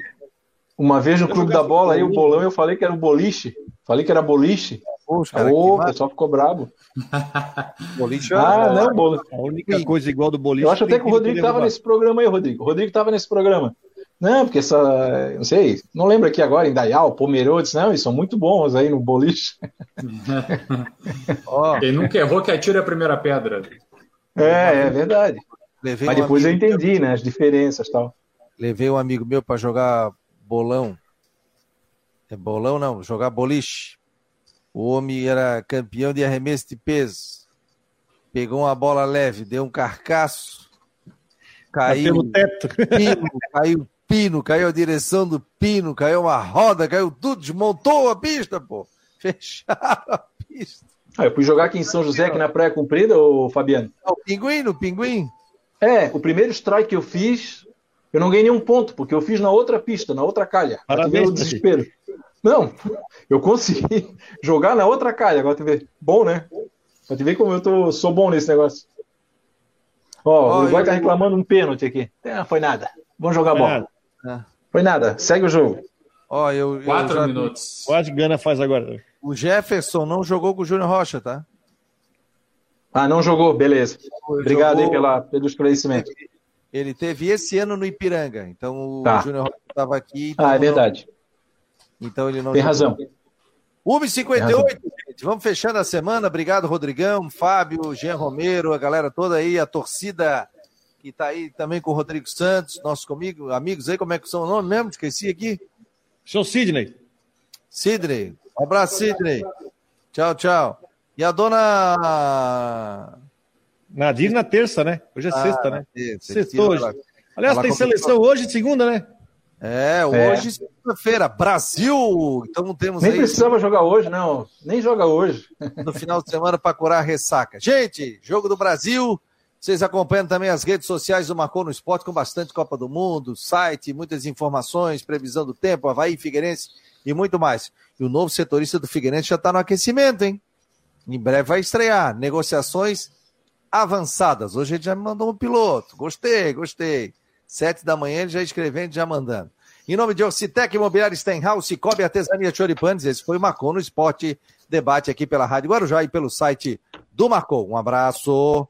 [0.77, 3.53] Uma vez no Clube da Bola, aí o bolão, eu falei que era o boliche.
[3.89, 4.83] Falei que era boliche.
[5.03, 6.69] Poxa, cara, Ô, o pessoal ficou brabo.
[7.97, 9.19] boliche é ah, não, bolo.
[9.31, 10.63] A única coisa igual do boliche.
[10.67, 12.61] Eu acho até que o Rodrigo estava nesse programa aí, Rodrigo.
[12.61, 13.75] O Rodrigo estava nesse programa.
[14.21, 15.31] Não, porque essa.
[15.31, 18.89] Não sei, não lembro aqui agora, em Dayal, Pomerode, não, eles são muito bons aí
[18.89, 19.55] no boliche.
[21.47, 21.79] oh.
[21.79, 23.63] Quem nunca errou que atira a primeira pedra.
[24.37, 25.39] É, é verdade.
[25.83, 27.01] Levei Mas um depois eu entendi, meu...
[27.01, 28.13] né, as diferenças e tal.
[28.59, 30.11] Levei um amigo meu para jogar
[30.45, 30.95] bolão.
[32.29, 33.97] É bolão não, jogar boliche.
[34.73, 37.47] O homem era campeão de arremesso de peso.
[38.31, 40.69] Pegou uma bola leve, deu um carcaço.
[41.71, 42.67] Caiu no teto.
[42.67, 48.15] Pino, caiu pino, caiu a direção do pino, caiu uma roda, caiu tudo, desmontou a
[48.15, 48.87] pista, pô.
[49.19, 50.85] Fecharam a pista.
[51.17, 53.91] Ah, eu fui jogar aqui em São José, aqui na Praia Comprida, ô Fabiano.
[54.05, 55.27] O pinguim, no pinguim.
[55.81, 57.67] É, o primeiro strike que eu fiz,
[58.11, 60.79] eu não ganhei nenhum ponto, porque eu fiz na outra pista, na outra calha.
[60.87, 61.85] Parabéns, o desespero.
[62.43, 62.73] Não,
[63.29, 65.85] eu consegui jogar na outra calha, agora tu vê.
[65.99, 66.45] Bom, né?
[67.07, 68.87] Pra te ver como eu tô, sou bom nesse negócio.
[70.23, 70.85] Ó, oh, o Uruguai eu...
[70.85, 72.11] tá reclamando um pênalti aqui.
[72.23, 72.89] É, foi nada.
[73.17, 73.87] Vamos jogar bola.
[74.25, 74.39] É.
[74.71, 75.17] Foi nada.
[75.17, 75.81] Segue o jogo.
[76.29, 77.27] Ó, eu, Quatro eu já...
[77.27, 77.83] minutos.
[77.85, 79.03] Quase Gana faz agora.
[79.21, 81.45] O Jefferson não jogou com o Júnior Rocha, tá?
[82.93, 83.97] Ah, não jogou, beleza.
[84.27, 84.85] Obrigado jogou...
[84.85, 86.11] aí pela, pelo esclarecimento.
[86.71, 89.19] Ele teve esse ano no Ipiranga, então tá.
[89.19, 90.31] o Júnior Rocha estava aqui.
[90.31, 91.07] Então ah, é verdade.
[91.07, 91.18] Não...
[91.99, 92.53] Então ele não.
[92.53, 92.97] Tem razão.
[93.85, 95.23] 1h58, gente.
[95.23, 96.27] Vamos fechando a semana.
[96.27, 100.47] Obrigado, Rodrigão, Fábio, Jean Romero, a galera toda aí, a torcida
[100.99, 104.27] que está aí também com o Rodrigo Santos, nossos comigo, amigos aí, como é que
[104.27, 104.89] são o nome mesmo?
[104.89, 105.59] Esqueci aqui.
[106.25, 106.95] Sou Sidney.
[107.69, 108.35] Sidney.
[108.59, 109.43] Um abraço, Sidney.
[110.11, 110.81] Tchau, tchau.
[111.17, 113.17] E a dona.
[113.89, 115.01] Nadir na terça, né?
[115.15, 115.85] Hoje é ah, sexta, né?
[116.19, 116.83] Sexta hoje.
[116.83, 116.93] Ela,
[117.35, 119.07] Aliás, ela tem seleção hoje, segunda, né?
[119.61, 120.51] É, hoje, é.
[120.51, 122.43] segunda-feira, Brasil.
[122.49, 123.17] Então temos Nem aí...
[123.17, 124.47] precisava jogar hoje, não.
[124.63, 125.47] Nem joga hoje.
[125.85, 127.59] No final de semana para curar a ressaca.
[127.59, 129.19] Gente, jogo do Brasil.
[129.59, 133.35] Vocês acompanham também as redes sociais do Marcou no Esporte com bastante Copa do Mundo,
[133.35, 136.69] site, muitas informações, previsão do tempo, Havaí, Figueirense
[137.05, 137.69] e muito mais.
[137.99, 140.41] E o novo setorista do Figueirense já está no aquecimento, hein?
[141.05, 142.17] Em breve vai estrear.
[142.17, 143.11] Negociações
[143.69, 144.55] avançadas.
[144.55, 145.97] Hoje ele já me mandou um piloto.
[145.97, 147.13] Gostei, gostei.
[147.51, 149.49] Sete da manhã ele já escrevendo, já mandando.
[149.87, 154.39] Em nome de Orcitec Imobiliário Stenhouse, Cobre Artesania Choripanes, esse foi o Marcou no Esporte.
[154.69, 156.79] Debate aqui pela Rádio Guarujá e pelo site
[157.11, 157.67] do Marcou.
[157.67, 158.67] Um abraço.